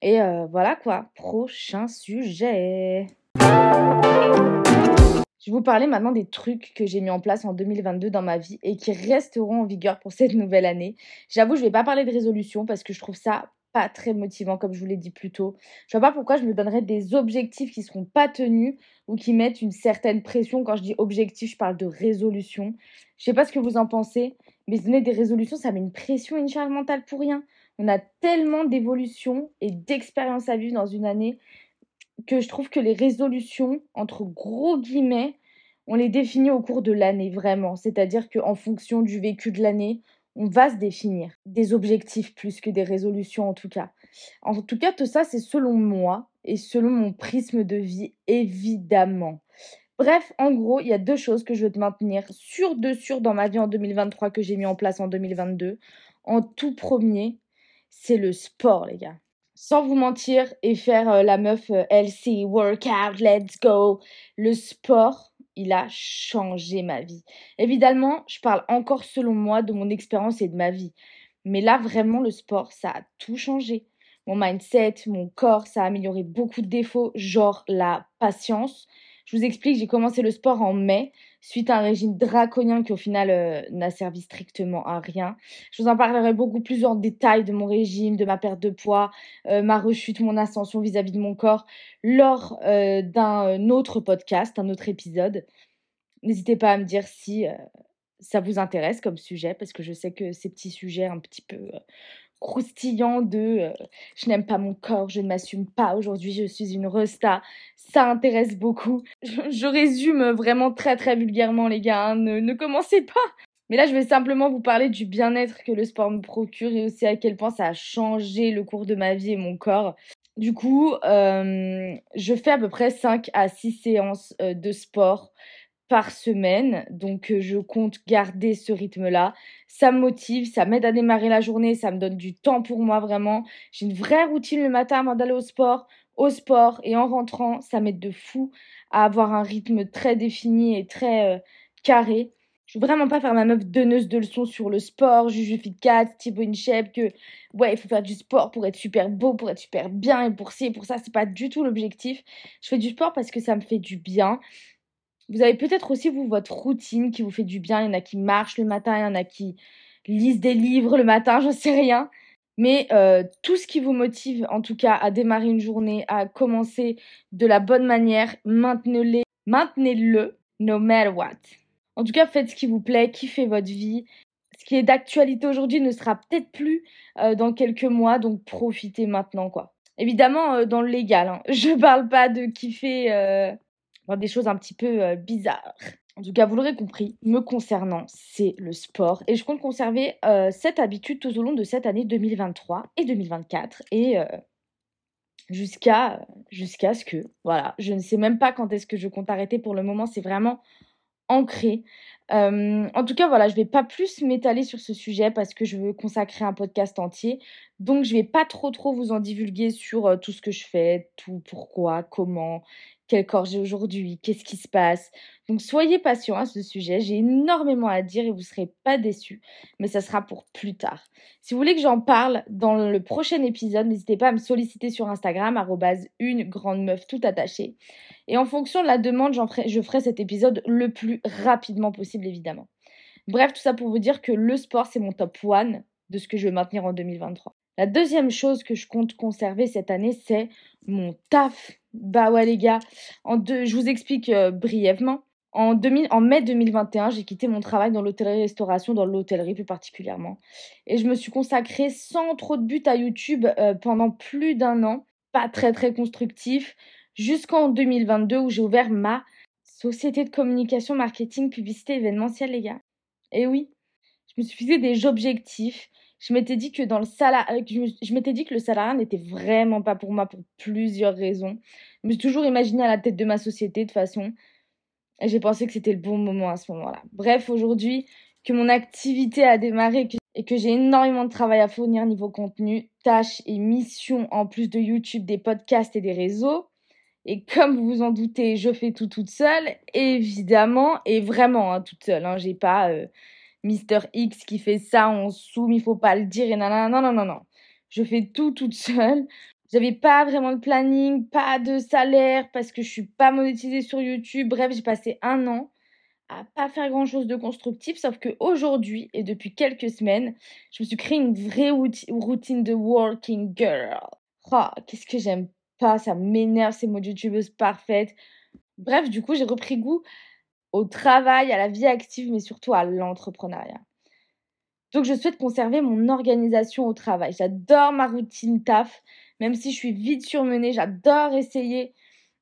Et 0.00 0.20
euh, 0.20 0.46
voilà 0.46 0.76
quoi, 0.76 1.10
prochain 1.16 1.88
sujet. 1.88 3.06
Je 3.40 5.50
vais 5.50 5.56
vous 5.56 5.62
parler 5.62 5.88
maintenant 5.88 6.12
des 6.12 6.26
trucs 6.26 6.72
que 6.74 6.86
j'ai 6.86 7.00
mis 7.00 7.10
en 7.10 7.20
place 7.20 7.44
en 7.44 7.52
2022 7.52 8.10
dans 8.10 8.22
ma 8.22 8.38
vie 8.38 8.60
et 8.62 8.76
qui 8.76 8.92
resteront 8.92 9.62
en 9.62 9.64
vigueur 9.64 9.98
pour 9.98 10.12
cette 10.12 10.34
nouvelle 10.34 10.66
année. 10.66 10.94
J'avoue, 11.28 11.56
je 11.56 11.62
ne 11.62 11.66
vais 11.66 11.72
pas 11.72 11.84
parler 11.84 12.04
de 12.04 12.12
résolution 12.12 12.64
parce 12.64 12.84
que 12.84 12.92
je 12.92 13.00
trouve 13.00 13.16
ça 13.16 13.50
pas 13.72 13.88
très 13.88 14.14
motivant, 14.14 14.58
comme 14.58 14.72
je 14.72 14.80
vous 14.80 14.86
l'ai 14.86 14.96
dit 14.96 15.10
plus 15.10 15.30
tôt. 15.30 15.56
Je 15.86 15.96
vois 15.96 16.08
pas 16.08 16.12
pourquoi 16.12 16.36
je 16.36 16.44
me 16.44 16.54
donnerais 16.54 16.82
des 16.82 17.14
objectifs 17.14 17.70
qui 17.70 17.82
seront 17.82 18.04
pas 18.04 18.28
tenus 18.28 18.76
ou 19.06 19.16
qui 19.16 19.32
mettent 19.32 19.62
une 19.62 19.72
certaine 19.72 20.22
pression. 20.22 20.64
Quand 20.64 20.76
je 20.76 20.82
dis 20.82 20.94
objectif, 20.98 21.52
je 21.52 21.56
parle 21.56 21.76
de 21.76 21.86
résolution. 21.86 22.74
Je 23.18 23.24
sais 23.24 23.34
pas 23.34 23.44
ce 23.44 23.52
que 23.52 23.58
vous 23.58 23.76
en 23.76 23.86
pensez, 23.86 24.36
mais 24.66 24.78
donner 24.78 25.00
des 25.00 25.12
résolutions, 25.12 25.56
ça 25.56 25.72
met 25.72 25.80
une 25.80 25.92
pression 25.92 26.36
une 26.36 26.48
charge 26.48 26.70
mentale 26.70 27.04
pour 27.04 27.20
rien. 27.20 27.42
On 27.78 27.88
a 27.88 27.98
tellement 27.98 28.64
d'évolution 28.64 29.50
et 29.60 29.70
d'expérience 29.70 30.48
à 30.48 30.56
vivre 30.56 30.74
dans 30.74 30.86
une 30.86 31.06
année 31.06 31.38
que 32.26 32.40
je 32.40 32.48
trouve 32.48 32.68
que 32.68 32.80
les 32.80 32.94
résolutions, 32.94 33.80
entre 33.94 34.24
gros 34.24 34.78
guillemets, 34.78 35.36
on 35.86 35.94
les 35.94 36.08
définit 36.08 36.50
au 36.50 36.60
cours 36.60 36.82
de 36.82 36.92
l'année, 36.92 37.30
vraiment. 37.30 37.76
C'est-à-dire 37.76 38.28
qu'en 38.28 38.54
fonction 38.54 39.00
du 39.00 39.20
vécu 39.20 39.52
de 39.52 39.62
l'année, 39.62 40.02
on 40.38 40.46
va 40.46 40.70
se 40.70 40.76
définir 40.76 41.32
des 41.46 41.74
objectifs 41.74 42.34
plus 42.34 42.60
que 42.60 42.70
des 42.70 42.84
résolutions 42.84 43.48
en 43.48 43.54
tout 43.54 43.68
cas. 43.68 43.90
En 44.40 44.62
tout 44.62 44.78
cas, 44.78 44.92
tout 44.92 45.04
ça, 45.04 45.24
c'est 45.24 45.40
selon 45.40 45.74
moi 45.74 46.30
et 46.44 46.56
selon 46.56 46.90
mon 46.90 47.12
prisme 47.12 47.64
de 47.64 47.76
vie, 47.76 48.14
évidemment. 48.28 49.42
Bref, 49.98 50.32
en 50.38 50.52
gros, 50.52 50.78
il 50.78 50.86
y 50.86 50.92
a 50.92 50.98
deux 50.98 51.16
choses 51.16 51.42
que 51.42 51.54
je 51.54 51.66
veux 51.66 51.72
te 51.72 51.78
maintenir 51.78 52.24
sur 52.30 52.76
de 52.76 52.94
sûr 52.94 53.20
dans 53.20 53.34
ma 53.34 53.48
vie 53.48 53.58
en 53.58 53.66
2023 53.66 54.30
que 54.30 54.40
j'ai 54.40 54.56
mis 54.56 54.64
en 54.64 54.76
place 54.76 55.00
en 55.00 55.08
2022. 55.08 55.80
En 56.22 56.40
tout 56.40 56.74
premier, 56.74 57.40
c'est 57.90 58.16
le 58.16 58.32
sport, 58.32 58.86
les 58.86 58.96
gars. 58.96 59.16
Sans 59.56 59.84
vous 59.84 59.96
mentir 59.96 60.54
et 60.62 60.76
faire 60.76 61.10
euh, 61.10 61.22
la 61.24 61.36
meuf 61.36 61.68
euh, 61.70 61.82
LC, 61.90 62.44
workout, 62.44 63.18
let's 63.18 63.58
go. 63.60 63.98
Le 64.36 64.52
sport, 64.52 65.27
il 65.58 65.72
a 65.72 65.86
changé 65.90 66.82
ma 66.82 67.02
vie. 67.02 67.24
Évidemment, 67.58 68.24
je 68.28 68.40
parle 68.40 68.64
encore 68.68 69.04
selon 69.04 69.34
moi 69.34 69.62
de 69.62 69.72
mon 69.72 69.90
expérience 69.90 70.40
et 70.40 70.48
de 70.48 70.56
ma 70.56 70.70
vie. 70.70 70.92
Mais 71.44 71.60
là, 71.60 71.78
vraiment, 71.78 72.20
le 72.20 72.30
sport, 72.30 72.72
ça 72.72 72.90
a 72.90 73.02
tout 73.18 73.36
changé. 73.36 73.86
Mon 74.26 74.36
mindset, 74.36 74.94
mon 75.06 75.28
corps, 75.30 75.66
ça 75.66 75.82
a 75.82 75.86
amélioré 75.86 76.22
beaucoup 76.22 76.62
de 76.62 76.68
défauts, 76.68 77.12
genre 77.14 77.64
la 77.68 78.06
patience. 78.18 78.86
Je 79.28 79.36
vous 79.36 79.44
explique, 79.44 79.76
j'ai 79.76 79.86
commencé 79.86 80.22
le 80.22 80.30
sport 80.30 80.62
en 80.62 80.72
mai 80.72 81.12
suite 81.42 81.68
à 81.68 81.76
un 81.76 81.80
régime 81.82 82.16
draconien 82.16 82.82
qui 82.82 82.94
au 82.94 82.96
final 82.96 83.28
euh, 83.28 83.60
n'a 83.70 83.90
servi 83.90 84.22
strictement 84.22 84.86
à 84.86 85.00
rien. 85.00 85.36
Je 85.70 85.82
vous 85.82 85.88
en 85.90 85.98
parlerai 85.98 86.32
beaucoup 86.32 86.62
plus 86.62 86.86
en 86.86 86.94
détail 86.94 87.44
de 87.44 87.52
mon 87.52 87.66
régime, 87.66 88.16
de 88.16 88.24
ma 88.24 88.38
perte 88.38 88.58
de 88.58 88.70
poids, 88.70 89.10
euh, 89.46 89.60
ma 89.60 89.78
rechute, 89.78 90.20
mon 90.20 90.38
ascension 90.38 90.80
vis-à-vis 90.80 91.12
de 91.12 91.18
mon 91.18 91.34
corps 91.34 91.66
lors 92.02 92.58
euh, 92.64 93.02
d'un 93.02 93.68
autre 93.68 94.00
podcast, 94.00 94.58
un 94.58 94.70
autre 94.70 94.88
épisode. 94.88 95.44
N'hésitez 96.22 96.56
pas 96.56 96.72
à 96.72 96.78
me 96.78 96.84
dire 96.84 97.06
si 97.06 97.44
ça 98.20 98.40
vous 98.40 98.58
intéresse 98.58 99.02
comme 99.02 99.18
sujet, 99.18 99.52
parce 99.52 99.74
que 99.74 99.82
je 99.82 99.92
sais 99.92 100.10
que 100.10 100.32
ces 100.32 100.48
petits 100.48 100.70
sujets 100.70 101.04
un 101.04 101.18
petit 101.18 101.42
peu 101.42 101.70
croustillant 102.40 103.22
de 103.22 103.38
euh, 103.60 103.72
je 104.14 104.28
n'aime 104.28 104.46
pas 104.46 104.58
mon 104.58 104.74
corps, 104.74 105.08
je 105.08 105.20
ne 105.20 105.28
m'assume 105.28 105.66
pas, 105.66 105.96
aujourd'hui 105.96 106.32
je 106.32 106.44
suis 106.44 106.74
une 106.74 106.86
resta, 106.86 107.42
ça 107.76 108.08
intéresse 108.10 108.56
beaucoup. 108.56 109.02
Je, 109.22 109.66
résume 109.66 110.30
vraiment 110.30 110.72
très 110.72 110.96
très 110.96 111.16
vulgairement 111.16 111.68
les 111.68 111.80
gars, 111.80 112.08
hein. 112.08 112.14
ne, 112.16 112.54
commencez 112.54 113.02
pas 113.02 113.14
mais 113.70 113.76
là, 113.76 113.84
je 113.84 113.92
vais 113.92 114.04
simplement 114.04 114.48
vous 114.48 114.60
parler 114.60 114.88
du 114.88 115.04
bien-être 115.04 115.62
que 115.62 115.72
le 115.72 115.84
sport 115.84 116.10
me 116.10 116.22
procure 116.22 116.70
et 116.70 116.86
aussi 116.86 117.06
à 117.06 117.16
quel 117.16 117.36
point 117.36 117.50
ça 117.50 117.66
a 117.66 117.72
changé 117.74 118.50
le 118.50 118.64
cours 118.64 118.86
de 118.86 118.94
ma 118.94 119.14
vie 119.14 119.32
et 119.32 119.36
mon 119.36 119.58
corps. 119.58 119.94
Du 120.38 120.54
coup, 120.54 120.94
euh, 121.04 121.94
je 122.14 122.34
fais 122.34 122.52
à 122.52 122.58
peu 122.58 122.68
près 122.68 122.90
5 122.90 123.28
à 123.34 123.48
6 123.48 123.72
séances 123.72 124.34
euh, 124.40 124.54
de 124.54 124.72
sport 124.72 125.32
par 125.88 126.10
semaine. 126.10 126.86
Donc, 126.90 127.30
euh, 127.30 127.40
je 127.40 127.58
compte 127.58 127.98
garder 128.06 128.54
ce 128.54 128.72
rythme-là. 128.72 129.34
Ça 129.66 129.92
me 129.92 129.98
motive, 130.00 130.46
ça 130.52 130.64
m'aide 130.64 130.84
à 130.84 130.92
démarrer 130.92 131.28
la 131.28 131.40
journée, 131.40 131.74
ça 131.74 131.90
me 131.90 131.98
donne 131.98 132.16
du 132.16 132.34
temps 132.34 132.62
pour 132.62 132.80
moi 132.80 133.00
vraiment. 133.00 133.44
J'ai 133.72 133.86
une 133.86 133.94
vraie 133.94 134.24
routine 134.24 134.62
le 134.62 134.68
matin 134.70 135.00
avant 135.00 135.14
d'aller 135.14 135.32
au 135.32 135.40
sport. 135.40 135.86
au 136.16 136.30
sport 136.30 136.80
et 136.84 136.96
en 136.96 137.06
rentrant, 137.08 137.60
ça 137.60 137.80
m'aide 137.80 138.00
de 138.00 138.10
fou 138.10 138.50
à 138.90 139.04
avoir 139.04 139.32
un 139.32 139.42
rythme 139.42 139.86
très 139.88 140.16
défini 140.16 140.78
et 140.78 140.86
très 140.86 141.36
euh, 141.36 141.38
carré. 141.82 142.32
Je 142.66 142.78
veux 142.78 142.86
vraiment 142.86 143.08
pas 143.08 143.20
faire 143.20 143.32
ma 143.32 143.46
meuf 143.46 143.64
donneuse 143.64 144.08
de 144.08 144.18
leçons 144.18 144.44
sur 144.44 144.68
le 144.68 144.78
sport, 144.78 145.30
juge 145.30 145.58
fit 145.58 145.74
cat, 145.74 146.04
Thibaut 146.18 146.42
InShape, 146.42 146.92
que 146.92 147.12
ouais, 147.54 147.72
il 147.72 147.78
faut 147.78 147.88
faire 147.88 148.02
du 148.02 148.14
sport 148.14 148.50
pour 148.50 148.66
être 148.66 148.76
super 148.76 149.08
beau, 149.08 149.32
pour 149.34 149.48
être 149.48 149.58
super 149.58 149.88
bien 149.88 150.24
et 150.26 150.30
pour 150.30 150.52
ci 150.52 150.66
et 150.66 150.70
pour 150.72 150.84
ça, 150.84 150.96
c'est 150.98 151.12
pas 151.12 151.24
du 151.24 151.48
tout 151.48 151.64
l'objectif. 151.64 152.22
Je 152.60 152.68
fais 152.68 152.78
du 152.78 152.90
sport 152.90 153.14
parce 153.14 153.30
que 153.30 153.40
ça 153.40 153.56
me 153.56 153.62
fait 153.62 153.78
du 153.78 153.96
bien. 153.96 154.38
Vous 155.28 155.42
avez 155.42 155.54
peut-être 155.54 155.90
aussi, 155.90 156.08
vous, 156.08 156.26
votre 156.26 156.52
routine 156.52 157.10
qui 157.10 157.22
vous 157.22 157.30
fait 157.30 157.44
du 157.44 157.60
bien. 157.60 157.82
Il 157.82 157.86
y 157.86 157.88
en 157.88 157.92
a 157.92 158.00
qui 158.00 158.16
marchent 158.16 158.58
le 158.58 158.64
matin, 158.64 158.96
il 158.96 159.02
y 159.02 159.04
en 159.04 159.14
a 159.14 159.24
qui 159.24 159.56
lisent 160.06 160.40
des 160.40 160.54
livres 160.54 160.96
le 160.96 161.04
matin, 161.04 161.40
j'en 161.42 161.52
sais 161.52 161.74
rien. 161.74 162.10
Mais 162.56 162.88
euh, 162.90 163.22
tout 163.42 163.56
ce 163.56 163.68
qui 163.68 163.78
vous 163.78 163.92
motive, 163.92 164.44
en 164.50 164.60
tout 164.60 164.74
cas, 164.74 164.94
à 164.94 165.12
démarrer 165.12 165.46
une 165.46 165.60
journée, 165.60 166.04
à 166.08 166.26
commencer 166.26 166.96
de 167.30 167.46
la 167.46 167.60
bonne 167.60 167.86
manière, 167.86 168.34
maintenez-le, 168.44 169.22
maintenez-le, 169.46 170.38
no 170.58 170.80
matter 170.80 171.10
what. 171.10 171.38
En 171.94 172.02
tout 172.02 172.12
cas, 172.12 172.26
faites 172.26 172.50
ce 172.50 172.56
qui 172.56 172.66
vous 172.66 172.80
plaît, 172.80 173.12
kiffez 173.12 173.46
votre 173.46 173.68
vie. 173.68 174.06
Ce 174.58 174.64
qui 174.64 174.74
est 174.74 174.82
d'actualité 174.82 175.46
aujourd'hui 175.46 175.80
ne 175.80 175.92
sera 175.92 176.16
peut-être 176.16 176.50
plus 176.50 176.82
euh, 177.20 177.36
dans 177.36 177.52
quelques 177.52 177.84
mois, 177.84 178.18
donc 178.18 178.42
profitez 178.44 179.06
maintenant, 179.06 179.50
quoi. 179.50 179.72
Évidemment, 179.96 180.54
euh, 180.54 180.64
dans 180.64 180.82
le 180.82 180.88
légal. 180.88 181.28
Hein. 181.28 181.42
Je 181.48 181.78
parle 181.78 182.08
pas 182.08 182.28
de 182.28 182.46
kiffer 182.46 183.56
euh, 184.10 184.16
des 184.16 184.28
choses 184.28 184.48
un 184.48 184.56
petit 184.56 184.74
peu 184.74 185.14
bizarres. 185.16 185.74
En 186.16 186.22
tout 186.22 186.32
cas, 186.32 186.46
vous 186.46 186.56
l'aurez 186.56 186.74
compris, 186.74 187.16
me 187.22 187.40
concernant, 187.40 188.04
c'est 188.08 188.54
le 188.58 188.72
sport. 188.72 189.22
Et 189.28 189.36
je 189.36 189.44
compte 189.44 189.60
conserver 189.60 190.16
cette 190.50 190.80
habitude 190.80 191.20
tout 191.20 191.38
au 191.38 191.42
long 191.42 191.52
de 191.52 191.62
cette 191.62 191.86
année 191.86 192.04
2023 192.04 192.86
et 192.96 193.04
2024. 193.04 193.84
Et 193.92 194.16
jusqu'à 195.48 196.26
jusqu'à 196.50 196.94
ce 196.94 197.04
que, 197.04 197.18
voilà, 197.44 197.76
je 197.78 197.92
ne 197.92 198.00
sais 198.00 198.16
même 198.16 198.40
pas 198.40 198.52
quand 198.52 198.72
est-ce 198.72 198.88
que 198.88 198.96
je 198.96 199.06
compte 199.06 199.30
arrêter 199.30 199.60
pour 199.60 199.76
le 199.76 199.84
moment. 199.84 200.06
C'est 200.06 200.20
vraiment 200.20 200.60
ancré. 201.28 201.84
en 202.30 203.04
tout 203.06 203.14
cas, 203.14 203.28
voilà, 203.28 203.48
je 203.48 203.54
vais 203.54 203.64
pas 203.64 203.84
plus 203.84 204.22
m'étaler 204.22 204.62
sur 204.62 204.80
ce 204.80 204.94
sujet 204.94 205.30
parce 205.30 205.54
que 205.54 205.64
je 205.64 205.76
veux 205.76 205.92
consacrer 205.92 206.44
un 206.44 206.52
podcast 206.52 206.98
entier. 206.98 207.38
Donc, 207.80 208.04
je 208.04 208.12
vais 208.14 208.24
pas 208.24 208.44
trop 208.44 208.70
trop 208.70 208.92
vous 208.92 209.12
en 209.12 209.20
divulguer 209.20 209.70
sur 209.70 210.18
tout 210.20 210.32
ce 210.32 210.42
que 210.42 210.50
je 210.50 210.66
fais, 210.66 211.10
tout 211.16 211.42
pourquoi, 211.48 212.02
comment, 212.02 212.62
quel 213.08 213.26
corps 213.26 213.46
j'ai 213.46 213.58
aujourd'hui, 213.58 214.18
qu'est-ce 214.22 214.44
qui 214.44 214.56
se 214.56 214.68
passe. 214.68 215.10
Donc 215.48 215.62
soyez 215.62 215.98
patient 215.98 216.36
à 216.36 216.46
ce 216.46 216.62
sujet, 216.62 217.00
j'ai 217.00 217.16
énormément 217.16 217.88
à 217.88 218.02
dire 218.02 218.24
et 218.24 218.30
vous 218.30 218.38
ne 218.38 218.42
serez 218.42 218.70
pas 218.84 218.98
déçus, 218.98 219.40
mais 219.80 219.88
ça 219.88 220.00
sera 220.00 220.22
pour 220.22 220.44
plus 220.52 220.76
tard. 220.76 221.02
Si 221.40 221.54
vous 221.54 221.58
voulez 221.58 221.74
que 221.74 221.80
j'en 221.80 222.00
parle 222.00 222.44
dans 222.48 222.90
le 222.90 223.02
prochain 223.02 223.42
épisode, 223.42 223.86
n'hésitez 223.86 224.16
pas 224.16 224.28
à 224.28 224.32
me 224.32 224.38
solliciter 224.38 224.90
sur 224.90 225.08
Instagram, 225.08 225.56
une 226.18 226.44
grande 226.44 226.84
meuf 226.84 227.06
tout 227.06 227.20
attachée. 227.24 227.76
Et 228.28 228.36
en 228.36 228.44
fonction 228.44 228.82
de 228.82 228.86
la 228.86 228.98
demande, 228.98 229.34
je 229.66 229.80
ferai 229.80 230.00
cet 230.00 230.20
épisode 230.20 230.62
le 230.66 230.92
plus 230.92 231.20
rapidement 231.24 231.92
possible, 231.92 232.26
évidemment. 232.26 232.68
Bref, 233.26 233.52
tout 233.54 233.60
ça 233.60 233.74
pour 233.74 233.88
vous 233.88 233.98
dire 233.98 234.20
que 234.20 234.32
le 234.32 234.56
sport, 234.56 234.86
c'est 234.86 235.00
mon 235.00 235.12
top 235.12 235.38
one 235.42 235.82
de 236.10 236.18
ce 236.18 236.28
que 236.28 236.36
je 236.36 236.46
vais 236.46 236.52
maintenir 236.52 236.84
en 236.84 236.92
2023. 236.92 237.57
La 237.78 237.86
deuxième 237.86 238.28
chose 238.28 238.64
que 238.64 238.74
je 238.74 238.88
compte 238.88 239.14
conserver 239.14 239.68
cette 239.68 239.92
année, 239.92 240.12
c'est 240.26 240.48
mon 240.88 241.14
taf. 241.30 241.78
Bah 241.94 242.32
ouais 242.32 242.44
les 242.44 242.58
gars, 242.58 242.80
je 243.24 243.74
vous 243.74 243.88
explique 243.88 244.28
euh, 244.30 244.50
brièvement. 244.50 245.22
En, 245.52 245.74
2000, 245.74 246.08
en 246.10 246.20
mai 246.20 246.42
2021, 246.42 247.10
j'ai 247.10 247.22
quitté 247.22 247.46
mon 247.46 247.60
travail 247.60 247.92
dans 247.92 248.02
l'hôtellerie-restauration, 248.02 248.94
dans 248.94 249.04
l'hôtellerie 249.04 249.54
plus 249.54 249.64
particulièrement. 249.64 250.40
Et 250.88 250.98
je 250.98 251.06
me 251.06 251.14
suis 251.14 251.30
consacrée 251.30 251.88
sans 251.88 252.34
trop 252.34 252.56
de 252.56 252.64
but 252.64 252.86
à 252.88 252.96
YouTube 252.96 253.46
euh, 253.58 253.74
pendant 253.74 254.10
plus 254.10 254.56
d'un 254.56 254.82
an. 254.82 255.06
Pas 255.30 255.48
très 255.48 255.72
très 255.72 255.94
constructif 255.94 256.74
jusqu'en 257.14 257.68
2022 257.68 258.38
où 258.38 258.50
j'ai 258.50 258.60
ouvert 258.60 258.90
ma 258.90 259.24
société 259.62 260.24
de 260.24 260.30
communication, 260.30 260.96
marketing, 260.96 261.48
publicité 261.48 261.94
événementielle, 261.94 262.50
les 262.50 262.60
gars. 262.60 262.80
Et 263.30 263.46
oui, 263.46 263.70
je 264.26 264.42
me 264.42 264.44
suis 264.44 264.56
fixé 264.56 264.78
des 264.78 265.06
objectifs. 265.06 265.90
Je 266.18 266.32
m'étais 266.32 266.56
dit 266.56 266.72
que 266.72 266.82
dans 266.82 266.98
le 266.98 267.04
salariat, 267.04 267.62
je 267.66 268.14
m'étais 268.14 268.32
dit 268.32 268.44
que 268.44 268.54
le 268.54 268.60
salariat 268.60 268.94
n'était 268.94 269.22
vraiment 269.30 269.82
pas 269.82 269.94
pour 269.94 270.12
moi 270.12 270.26
pour 270.26 270.40
plusieurs 270.56 271.14
raisons. 271.14 271.58
Je 272.02 272.08
me 272.08 272.12
suis 272.12 272.18
toujours 272.18 272.44
imaginé 272.44 272.82
à 272.82 272.88
la 272.88 272.98
tête 272.98 273.16
de 273.16 273.24
ma 273.24 273.38
société 273.38 273.84
de 273.84 273.92
façon. 273.92 274.32
Et 275.20 275.28
j'ai 275.28 275.40
pensé 275.40 275.66
que 275.66 275.72
c'était 275.72 275.92
le 275.92 275.98
bon 275.98 276.18
moment 276.18 276.50
à 276.50 276.56
ce 276.56 276.70
moment-là. 276.72 277.02
Bref, 277.12 277.50
aujourd'hui, 277.50 278.06
que 278.44 278.52
mon 278.52 278.68
activité 278.68 279.44
a 279.44 279.58
démarré 279.58 280.08
et 280.34 280.44
que 280.44 280.56
j'ai 280.56 280.70
énormément 280.70 281.24
de 281.24 281.30
travail 281.30 281.60
à 281.60 281.68
fournir 281.68 282.06
niveau 282.06 282.30
contenu, 282.30 282.90
tâches 283.04 283.42
et 283.46 283.58
missions 283.58 284.28
en 284.30 284.46
plus 284.46 284.68
de 284.68 284.78
YouTube, 284.78 285.24
des 285.24 285.38
podcasts 285.38 285.96
et 285.96 286.00
des 286.00 286.12
réseaux. 286.12 286.66
Et 287.24 287.44
comme 287.44 287.76
vous 287.76 287.86
vous 287.86 288.02
en 288.02 288.10
doutez, 288.10 288.56
je 288.56 288.72
fais 288.72 288.92
tout 288.92 289.08
toute 289.08 289.30
seule, 289.30 289.76
évidemment, 289.92 291.00
et 291.04 291.20
vraiment 291.20 291.72
hein, 291.72 291.80
toute 291.80 292.04
seule. 292.04 292.24
Hein, 292.24 292.38
j'ai 292.38 292.54
pas 292.54 292.90
euh, 292.90 293.06
Mister 293.64 294.00
X 294.14 294.44
qui 294.44 294.58
fait 294.58 294.78
ça 294.78 295.08
en 295.08 295.30
zoom, 295.30 295.72
il 295.72 295.82
faut 295.82 295.96
pas 295.96 296.16
le 296.16 296.26
dire 296.26 296.46
et 296.46 296.56
nanana. 296.56 296.88
Non, 296.88 297.00
non, 297.00 297.12
non, 297.12 297.24
non. 297.24 297.40
Je 297.88 298.02
fais 298.04 298.30
tout 298.32 298.52
toute 298.52 298.74
seule. 298.74 299.26
J'avais 299.72 299.92
pas 299.92 300.24
vraiment 300.24 300.52
de 300.52 300.60
planning, 300.60 301.28
pas 301.28 301.58
de 301.58 301.78
salaire 301.78 302.48
parce 302.52 302.72
que 302.72 302.82
je 302.82 302.88
suis 302.88 303.06
pas 303.06 303.30
monétisée 303.30 303.82
sur 303.82 304.00
YouTube. 304.00 304.48
Bref, 304.48 304.72
j'ai 304.72 304.82
passé 304.82 305.18
un 305.20 305.46
an 305.46 305.70
à 306.30 306.44
pas 306.54 306.68
faire 306.68 306.88
grand 306.90 307.06
chose 307.06 307.26
de 307.26 307.36
constructif, 307.36 307.98
sauf 307.98 308.18
que 308.18 308.36
aujourd'hui 308.38 309.08
et 309.14 309.22
depuis 309.22 309.54
quelques 309.54 309.90
semaines, 309.90 310.34
je 310.70 310.82
me 310.82 310.86
suis 310.86 310.96
créé 310.96 311.18
une 311.18 311.34
vraie 311.34 311.70
routine 311.70 312.62
de 312.62 312.74
working 312.74 313.54
girl. 313.56 313.98
Oh, 314.52 314.64
qu'est-ce 314.86 315.06
que 315.06 315.18
j'aime 315.18 315.48
pas, 315.78 315.98
ça 315.98 316.14
m'énerve 316.14 316.74
ces 316.74 316.86
mots 316.86 317.00
de 317.00 317.06
youtubeuse 317.06 317.50
parfaite. 317.50 318.14
Bref, 318.76 319.08
du 319.08 319.22
coup, 319.22 319.34
j'ai 319.34 319.44
repris 319.44 319.78
goût 319.78 320.02
au 320.72 320.84
travail, 320.84 321.52
à 321.52 321.58
la 321.58 321.68
vie 321.68 321.86
active, 321.86 322.30
mais 322.30 322.40
surtout 322.40 322.74
à 322.74 322.84
l'entrepreneuriat. 322.84 323.80
Donc, 324.94 325.04
je 325.04 325.14
souhaite 325.14 325.36
conserver 325.36 325.80
mon 325.80 326.08
organisation 326.08 326.86
au 326.86 326.94
travail. 326.94 327.32
J'adore 327.32 327.92
ma 327.92 328.06
routine 328.06 328.62
taf, 328.64 329.02
même 329.40 329.54
si 329.54 329.70
je 329.70 329.76
suis 329.76 329.92
vite 329.92 330.26
surmenée. 330.26 330.72
J'adore 330.72 331.34
essayer 331.34 331.94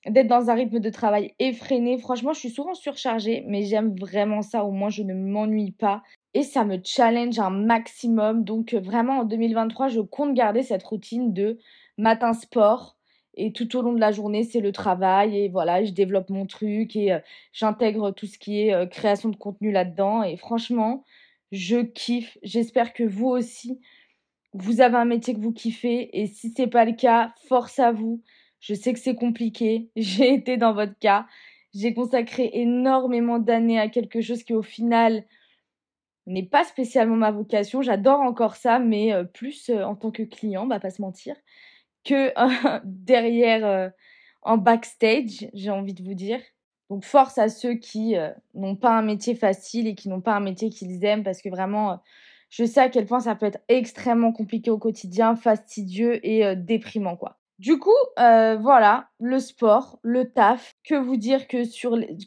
d'être 0.06 0.28
dans 0.28 0.50
un 0.50 0.54
rythme 0.54 0.78
de 0.78 0.90
travail 0.90 1.34
effréné. 1.40 1.98
Franchement, 1.98 2.32
je 2.32 2.38
suis 2.38 2.50
souvent 2.50 2.74
surchargée, 2.74 3.44
mais 3.48 3.64
j'aime 3.64 3.96
vraiment 3.98 4.42
ça. 4.42 4.64
Au 4.64 4.70
moins, 4.70 4.90
je 4.90 5.02
ne 5.02 5.14
m'ennuie 5.14 5.72
pas. 5.72 6.02
Et 6.34 6.42
ça 6.42 6.64
me 6.64 6.78
challenge 6.84 7.38
un 7.40 7.50
maximum. 7.50 8.44
Donc, 8.44 8.74
vraiment, 8.74 9.20
en 9.20 9.24
2023, 9.24 9.88
je 9.88 10.00
compte 10.00 10.34
garder 10.34 10.62
cette 10.62 10.84
routine 10.84 11.32
de 11.32 11.58
matin 11.98 12.32
sport, 12.32 12.95
et 13.36 13.52
tout 13.52 13.76
au 13.76 13.82
long 13.82 13.92
de 13.92 14.00
la 14.00 14.12
journée, 14.12 14.44
c'est 14.44 14.60
le 14.60 14.72
travail 14.72 15.36
et 15.38 15.48
voilà, 15.48 15.84
je 15.84 15.92
développe 15.92 16.30
mon 16.30 16.46
truc 16.46 16.96
et 16.96 17.12
euh, 17.12 17.18
j'intègre 17.52 18.10
tout 18.10 18.26
ce 18.26 18.38
qui 18.38 18.62
est 18.62 18.72
euh, 18.72 18.86
création 18.86 19.28
de 19.28 19.36
contenu 19.36 19.70
là-dedans. 19.70 20.22
Et 20.22 20.36
franchement, 20.36 21.04
je 21.52 21.78
kiffe. 21.82 22.38
J'espère 22.42 22.94
que 22.94 23.04
vous 23.04 23.28
aussi, 23.28 23.80
vous 24.54 24.80
avez 24.80 24.96
un 24.96 25.04
métier 25.04 25.34
que 25.34 25.40
vous 25.40 25.52
kiffez. 25.52 26.18
Et 26.18 26.26
si 26.26 26.50
ce 26.50 26.62
n'est 26.62 26.68
pas 26.68 26.86
le 26.86 26.92
cas, 26.92 27.34
force 27.46 27.78
à 27.78 27.92
vous. 27.92 28.22
Je 28.60 28.72
sais 28.72 28.94
que 28.94 28.98
c'est 28.98 29.14
compliqué. 29.14 29.90
J'ai 29.96 30.32
été 30.32 30.56
dans 30.56 30.72
votre 30.72 30.98
cas. 30.98 31.26
J'ai 31.74 31.92
consacré 31.92 32.50
énormément 32.54 33.38
d'années 33.38 33.78
à 33.78 33.88
quelque 33.88 34.22
chose 34.22 34.44
qui 34.44 34.54
au 34.54 34.62
final 34.62 35.24
n'est 36.26 36.46
pas 36.46 36.64
spécialement 36.64 37.16
ma 37.16 37.32
vocation. 37.32 37.82
J'adore 37.82 38.20
encore 38.20 38.56
ça, 38.56 38.78
mais 38.78 39.12
euh, 39.12 39.24
plus 39.24 39.70
en 39.70 39.94
tant 39.94 40.10
que 40.10 40.22
client, 40.22 40.66
va 40.66 40.80
pas 40.80 40.90
se 40.90 41.02
mentir 41.02 41.36
que 42.06 42.32
derrière 42.84 43.66
euh, 43.66 43.88
en 44.42 44.56
backstage, 44.56 45.48
j'ai 45.52 45.70
envie 45.70 45.94
de 45.94 46.02
vous 46.02 46.14
dire. 46.14 46.40
Donc 46.88 47.04
force 47.04 47.36
à 47.36 47.48
ceux 47.48 47.74
qui 47.74 48.16
euh, 48.16 48.30
n'ont 48.54 48.76
pas 48.76 48.96
un 48.96 49.02
métier 49.02 49.34
facile 49.34 49.88
et 49.88 49.94
qui 49.96 50.08
n'ont 50.08 50.20
pas 50.20 50.36
un 50.36 50.40
métier 50.40 50.70
qu'ils 50.70 51.04
aiment 51.04 51.24
parce 51.24 51.42
que 51.42 51.48
vraiment, 51.48 51.92
euh, 51.92 51.96
je 52.48 52.64
sais 52.64 52.80
à 52.80 52.88
quel 52.88 53.06
point 53.06 53.20
ça 53.20 53.34
peut 53.34 53.46
être 53.46 53.58
extrêmement 53.68 54.32
compliqué 54.32 54.70
au 54.70 54.78
quotidien, 54.78 55.34
fastidieux 55.34 56.24
et 56.24 56.54
déprimant 56.54 57.16
quoi. 57.16 57.38
Du 57.58 57.78
coup, 57.78 57.90
voilà, 58.16 59.08
le 59.18 59.40
sport, 59.40 59.98
le 60.02 60.30
taf, 60.30 60.74
que 60.84 60.94
vous 60.94 61.16
dire 61.16 61.48
que 61.48 61.64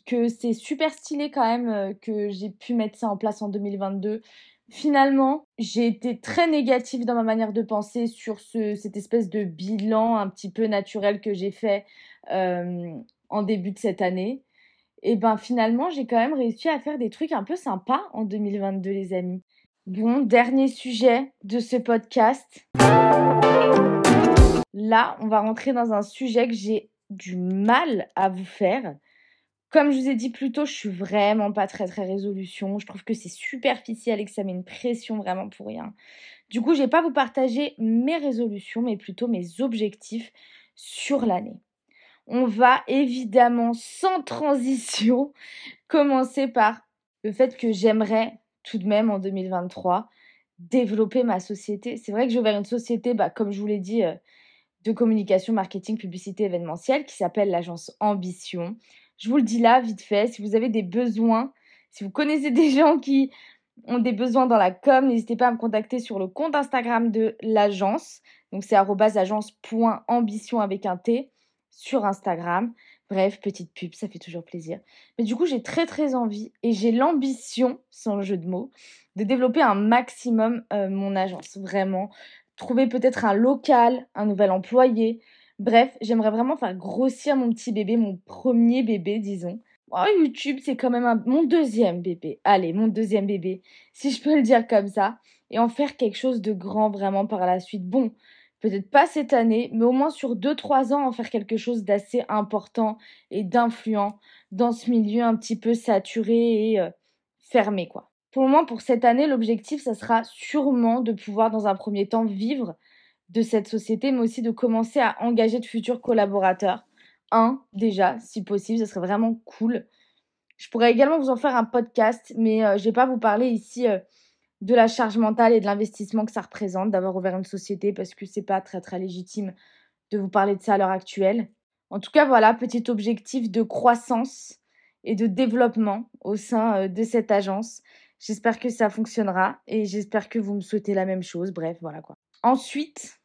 que 0.05 0.27
c'est 0.27 0.53
super 0.53 0.91
stylé 0.91 1.31
quand 1.31 1.45
même 1.45 1.95
que 1.99 2.29
j'ai 2.29 2.49
pu 2.49 2.73
mettre 2.73 2.97
ça 2.97 3.07
en 3.07 3.15
place 3.15 3.41
en 3.41 3.47
2022 3.47 4.21
finalement, 4.69 5.45
j'ai 5.57 5.87
été 5.87 6.19
très 6.19 6.47
négative 6.47 7.05
dans 7.05 7.15
ma 7.15 7.23
manière 7.23 7.53
de 7.53 7.61
penser 7.61 8.07
sur 8.07 8.39
ce, 8.39 8.75
cette 8.75 8.97
espèce 8.97 9.29
de 9.29 9.43
bilan 9.43 10.17
un 10.17 10.29
petit 10.29 10.51
peu 10.51 10.67
naturel 10.67 11.21
que 11.21 11.33
j'ai 11.33 11.51
fait 11.51 11.85
euh, 12.31 12.93
en 13.29 13.43
début 13.43 13.71
de 13.71 13.79
cette 13.79 14.01
année. 14.01 14.43
Et 15.01 15.15
ben 15.15 15.37
finalement, 15.37 15.89
j'ai 15.89 16.05
quand 16.05 16.17
même 16.17 16.33
réussi 16.33 16.67
à 16.67 16.79
faire 16.79 16.97
des 16.97 17.09
trucs 17.09 17.31
un 17.31 17.43
peu 17.43 17.55
sympas 17.55 18.01
en 18.13 18.25
2022, 18.25 18.89
les 18.89 19.13
amis. 19.13 19.41
Bon, 19.85 20.19
dernier 20.19 20.67
sujet 20.67 21.31
de 21.43 21.59
ce 21.59 21.77
podcast. 21.77 22.67
Là, 24.73 25.17
on 25.21 25.27
va 25.27 25.39
rentrer 25.41 25.73
dans 25.73 25.93
un 25.93 26.01
sujet 26.01 26.47
que 26.47 26.53
j'ai 26.53 26.91
du 27.09 27.37
mal 27.37 28.07
à 28.15 28.29
vous 28.29 28.45
faire. 28.45 28.95
Comme 29.69 29.91
je 29.91 29.99
vous 29.99 30.09
ai 30.09 30.15
dit 30.15 30.31
plus 30.31 30.51
tôt, 30.51 30.65
je 30.65 30.73
suis 30.73 30.89
vraiment 30.89 31.51
pas 31.51 31.67
très 31.67 31.85
très 31.85 32.05
résolution. 32.05 32.79
Je 32.79 32.87
trouve 32.87 33.03
que 33.03 33.13
c'est 33.13 33.29
superficiel 33.29 34.19
et 34.19 34.25
que 34.25 34.31
ça 34.31 34.43
met 34.43 34.51
une 34.51 34.63
pression 34.63 35.17
vraiment 35.17 35.49
pour 35.49 35.67
rien. 35.67 35.93
Du 36.49 36.61
coup, 36.61 36.73
je 36.73 36.81
vais 36.81 36.87
pas 36.87 37.03
vous 37.03 37.13
partager 37.13 37.75
mes 37.77 38.17
résolutions, 38.17 38.81
mais 38.81 38.97
plutôt 38.97 39.27
mes 39.27 39.61
objectifs 39.61 40.31
sur 40.75 41.25
l'année. 41.25 41.59
On 42.25 42.45
va 42.45 42.83
évidemment, 42.87 43.73
sans 43.73 44.23
transition, 44.23 45.33
commencer 45.87 46.47
par 46.47 46.81
le 47.23 47.31
fait 47.31 47.55
que 47.55 47.71
j'aimerais 47.71 48.39
tout 48.63 48.77
de 48.77 48.87
même 48.87 49.11
en 49.11 49.19
2023 49.19 50.09
développer 50.59 51.23
ma 51.23 51.39
société. 51.39 51.97
C'est 51.97 52.11
vrai 52.11 52.27
que 52.27 52.33
j'ai 52.33 52.39
ouvert 52.39 52.57
une 52.57 52.65
société, 52.65 53.13
bah, 53.13 53.29
comme 53.29 53.51
je 53.51 53.59
vous 53.59 53.67
l'ai 53.67 53.79
dit, 53.79 54.03
euh, 54.03 54.13
de 54.83 54.91
communication, 54.91 55.53
marketing, 55.53 55.97
publicité 55.97 56.45
événementielle 56.45 57.05
qui 57.05 57.15
s'appelle 57.15 57.49
l'agence 57.49 57.95
Ambition. 57.99 58.75
Je 59.19 59.29
vous 59.29 59.37
le 59.37 59.43
dis 59.43 59.59
là, 59.59 59.79
vite 59.81 60.01
fait, 60.01 60.27
si 60.27 60.41
vous 60.41 60.55
avez 60.55 60.69
des 60.69 60.81
besoins, 60.81 61.53
si 61.91 62.03
vous 62.03 62.09
connaissez 62.09 62.51
des 62.51 62.71
gens 62.71 62.97
qui 62.97 63.31
ont 63.85 63.99
des 63.99 64.13
besoins 64.13 64.47
dans 64.47 64.57
la 64.57 64.71
com, 64.71 65.07
n'hésitez 65.07 65.35
pas 65.35 65.47
à 65.47 65.51
me 65.51 65.57
contacter 65.57 65.99
sur 65.99 66.19
le 66.19 66.27
compte 66.27 66.55
Instagram 66.55 67.11
de 67.11 67.37
l'agence. 67.41 68.21
Donc 68.51 68.63
c'est 68.63 68.75
agence.ambition 68.75 70.59
avec 70.59 70.85
un 70.85 70.97
T 70.97 71.29
sur 71.69 72.05
Instagram. 72.05 72.73
Bref, 73.09 73.39
petite 73.41 73.73
pub, 73.73 73.93
ça 73.95 74.07
fait 74.07 74.19
toujours 74.19 74.43
plaisir. 74.43 74.79
Mais 75.17 75.23
du 75.23 75.35
coup, 75.35 75.45
j'ai 75.45 75.63
très 75.63 75.85
très 75.85 76.13
envie 76.13 76.51
et 76.61 76.73
j'ai 76.73 76.91
l'ambition, 76.91 77.79
sans 77.89 78.21
jeu 78.21 78.37
de 78.37 78.47
mots, 78.47 78.71
de 79.15 79.23
développer 79.23 79.61
un 79.61 79.75
maximum 79.75 80.63
euh, 80.71 80.89
mon 80.89 81.15
agence. 81.15 81.57
Vraiment, 81.57 82.11
trouver 82.55 82.87
peut-être 82.87 83.25
un 83.25 83.33
local, 83.33 84.07
un 84.13 84.27
nouvel 84.27 84.51
employé. 84.51 85.21
Bref, 85.59 85.97
j'aimerais 85.99 86.31
vraiment 86.31 86.55
faire 86.55 86.73
grossir 86.73 87.35
mon 87.35 87.49
petit 87.49 87.73
bébé, 87.73 87.97
mon 87.97 88.17
premier 88.25 88.81
bébé, 88.81 89.19
disons. 89.19 89.61
Oh, 89.91 90.05
YouTube, 90.19 90.59
c'est 90.63 90.77
quand 90.77 90.89
même 90.89 91.23
mon 91.25 91.43
deuxième 91.43 92.01
bébé. 92.01 92.39
Allez, 92.45 92.71
mon 92.71 92.87
deuxième 92.87 93.27
bébé, 93.27 93.61
si 93.91 94.11
je 94.11 94.21
peux 94.21 94.35
le 94.35 94.41
dire 94.41 94.67
comme 94.67 94.87
ça. 94.87 95.17
Et 95.51 95.59
en 95.59 95.67
faire 95.67 95.97
quelque 95.97 96.17
chose 96.17 96.41
de 96.41 96.53
grand 96.53 96.91
vraiment 96.91 97.25
par 97.25 97.45
la 97.45 97.59
suite. 97.59 97.89
Bon, 97.89 98.13
peut-être 98.61 98.89
pas 98.89 99.07
cette 99.07 99.33
année, 99.33 99.69
mais 99.73 99.83
au 99.83 99.91
moins 99.91 100.11
sur 100.11 100.35
2-3 100.35 100.93
ans, 100.93 101.07
en 101.07 101.11
faire 101.11 101.29
quelque 101.29 101.57
chose 101.57 101.83
d'assez 101.83 102.23
important 102.29 102.97
et 103.31 103.43
d'influent 103.43 104.17
dans 104.51 104.71
ce 104.71 104.89
milieu 104.89 105.23
un 105.23 105.35
petit 105.35 105.59
peu 105.59 105.73
saturé 105.73 106.71
et 106.71 106.79
euh, 106.79 106.89
fermé, 107.39 107.87
quoi. 107.87 108.11
Pour 108.31 108.43
le 108.43 108.49
moment, 108.49 108.65
pour 108.65 108.81
cette 108.81 109.05
année, 109.05 109.25
l'objectif, 109.25 109.81
ça 109.81 109.95
sera 109.95 110.23
sûrement 110.23 111.01
de 111.01 111.13
pouvoir, 111.13 111.49
dans 111.49 111.65
un 111.67 111.75
premier 111.75 112.07
temps, 112.07 112.25
vivre 112.25 112.75
de 113.29 113.41
cette 113.41 113.67
société, 113.67 114.11
mais 114.11 114.19
aussi 114.19 114.41
de 114.41 114.51
commencer 114.51 114.99
à 114.99 115.15
engager 115.21 115.59
de 115.59 115.65
futurs 115.65 116.01
collaborateurs. 116.01 116.85
Un, 117.31 117.61
déjà, 117.73 118.17
si 118.19 118.43
possible, 118.43 118.79
ce 118.79 118.85
serait 118.85 119.05
vraiment 119.05 119.35
cool. 119.45 119.85
Je 120.57 120.69
pourrais 120.69 120.91
également 120.91 121.19
vous 121.19 121.29
en 121.29 121.35
faire 121.35 121.55
un 121.55 121.63
podcast, 121.63 122.33
mais 122.37 122.65
euh, 122.65 122.77
je 122.77 122.83
ne 122.83 122.85
vais 122.85 122.93
pas 122.93 123.05
vous 123.05 123.19
parler 123.19 123.47
ici 123.47 123.87
euh, 123.87 123.99
de 124.61 124.75
la 124.75 124.87
charge 124.87 125.17
mentale 125.17 125.53
et 125.53 125.59
de 125.59 125.65
l'investissement 125.65 126.25
que 126.25 126.31
ça 126.31 126.41
représente 126.41 126.91
d'avoir 126.91 127.15
ouvert 127.15 127.37
une 127.37 127.45
société 127.45 127.93
parce 127.93 128.13
que 128.13 128.25
c'est 128.25 128.41
pas 128.41 128.61
très 128.61 128.81
très 128.81 128.99
légitime 128.99 129.53
de 130.11 130.17
vous 130.17 130.27
parler 130.27 130.55
de 130.55 130.61
ça 130.61 130.73
à 130.73 130.77
l'heure 130.77 130.89
actuelle. 130.89 131.49
En 131.91 131.99
tout 131.99 132.11
cas, 132.11 132.25
voilà, 132.25 132.53
petit 132.53 132.83
objectif 132.89 133.49
de 133.49 133.61
croissance 133.61 134.59
et 135.03 135.15
de 135.15 135.27
développement 135.27 136.09
au 136.21 136.35
sein 136.35 136.75
euh, 136.75 136.87
de 136.87 137.03
cette 137.03 137.31
agence. 137.31 137.81
J'espère 138.19 138.59
que 138.59 138.69
ça 138.69 138.89
fonctionnera 138.89 139.59
et 139.65 139.85
j'espère 139.85 140.27
que 140.27 140.39
vous 140.39 140.55
me 140.55 140.61
souhaitez 140.61 140.93
la 140.93 141.05
même 141.05 141.23
chose. 141.23 141.51
Bref, 141.51 141.77
voilà 141.79 142.01
quoi. 142.01 142.17
Ensuite, 142.43 143.18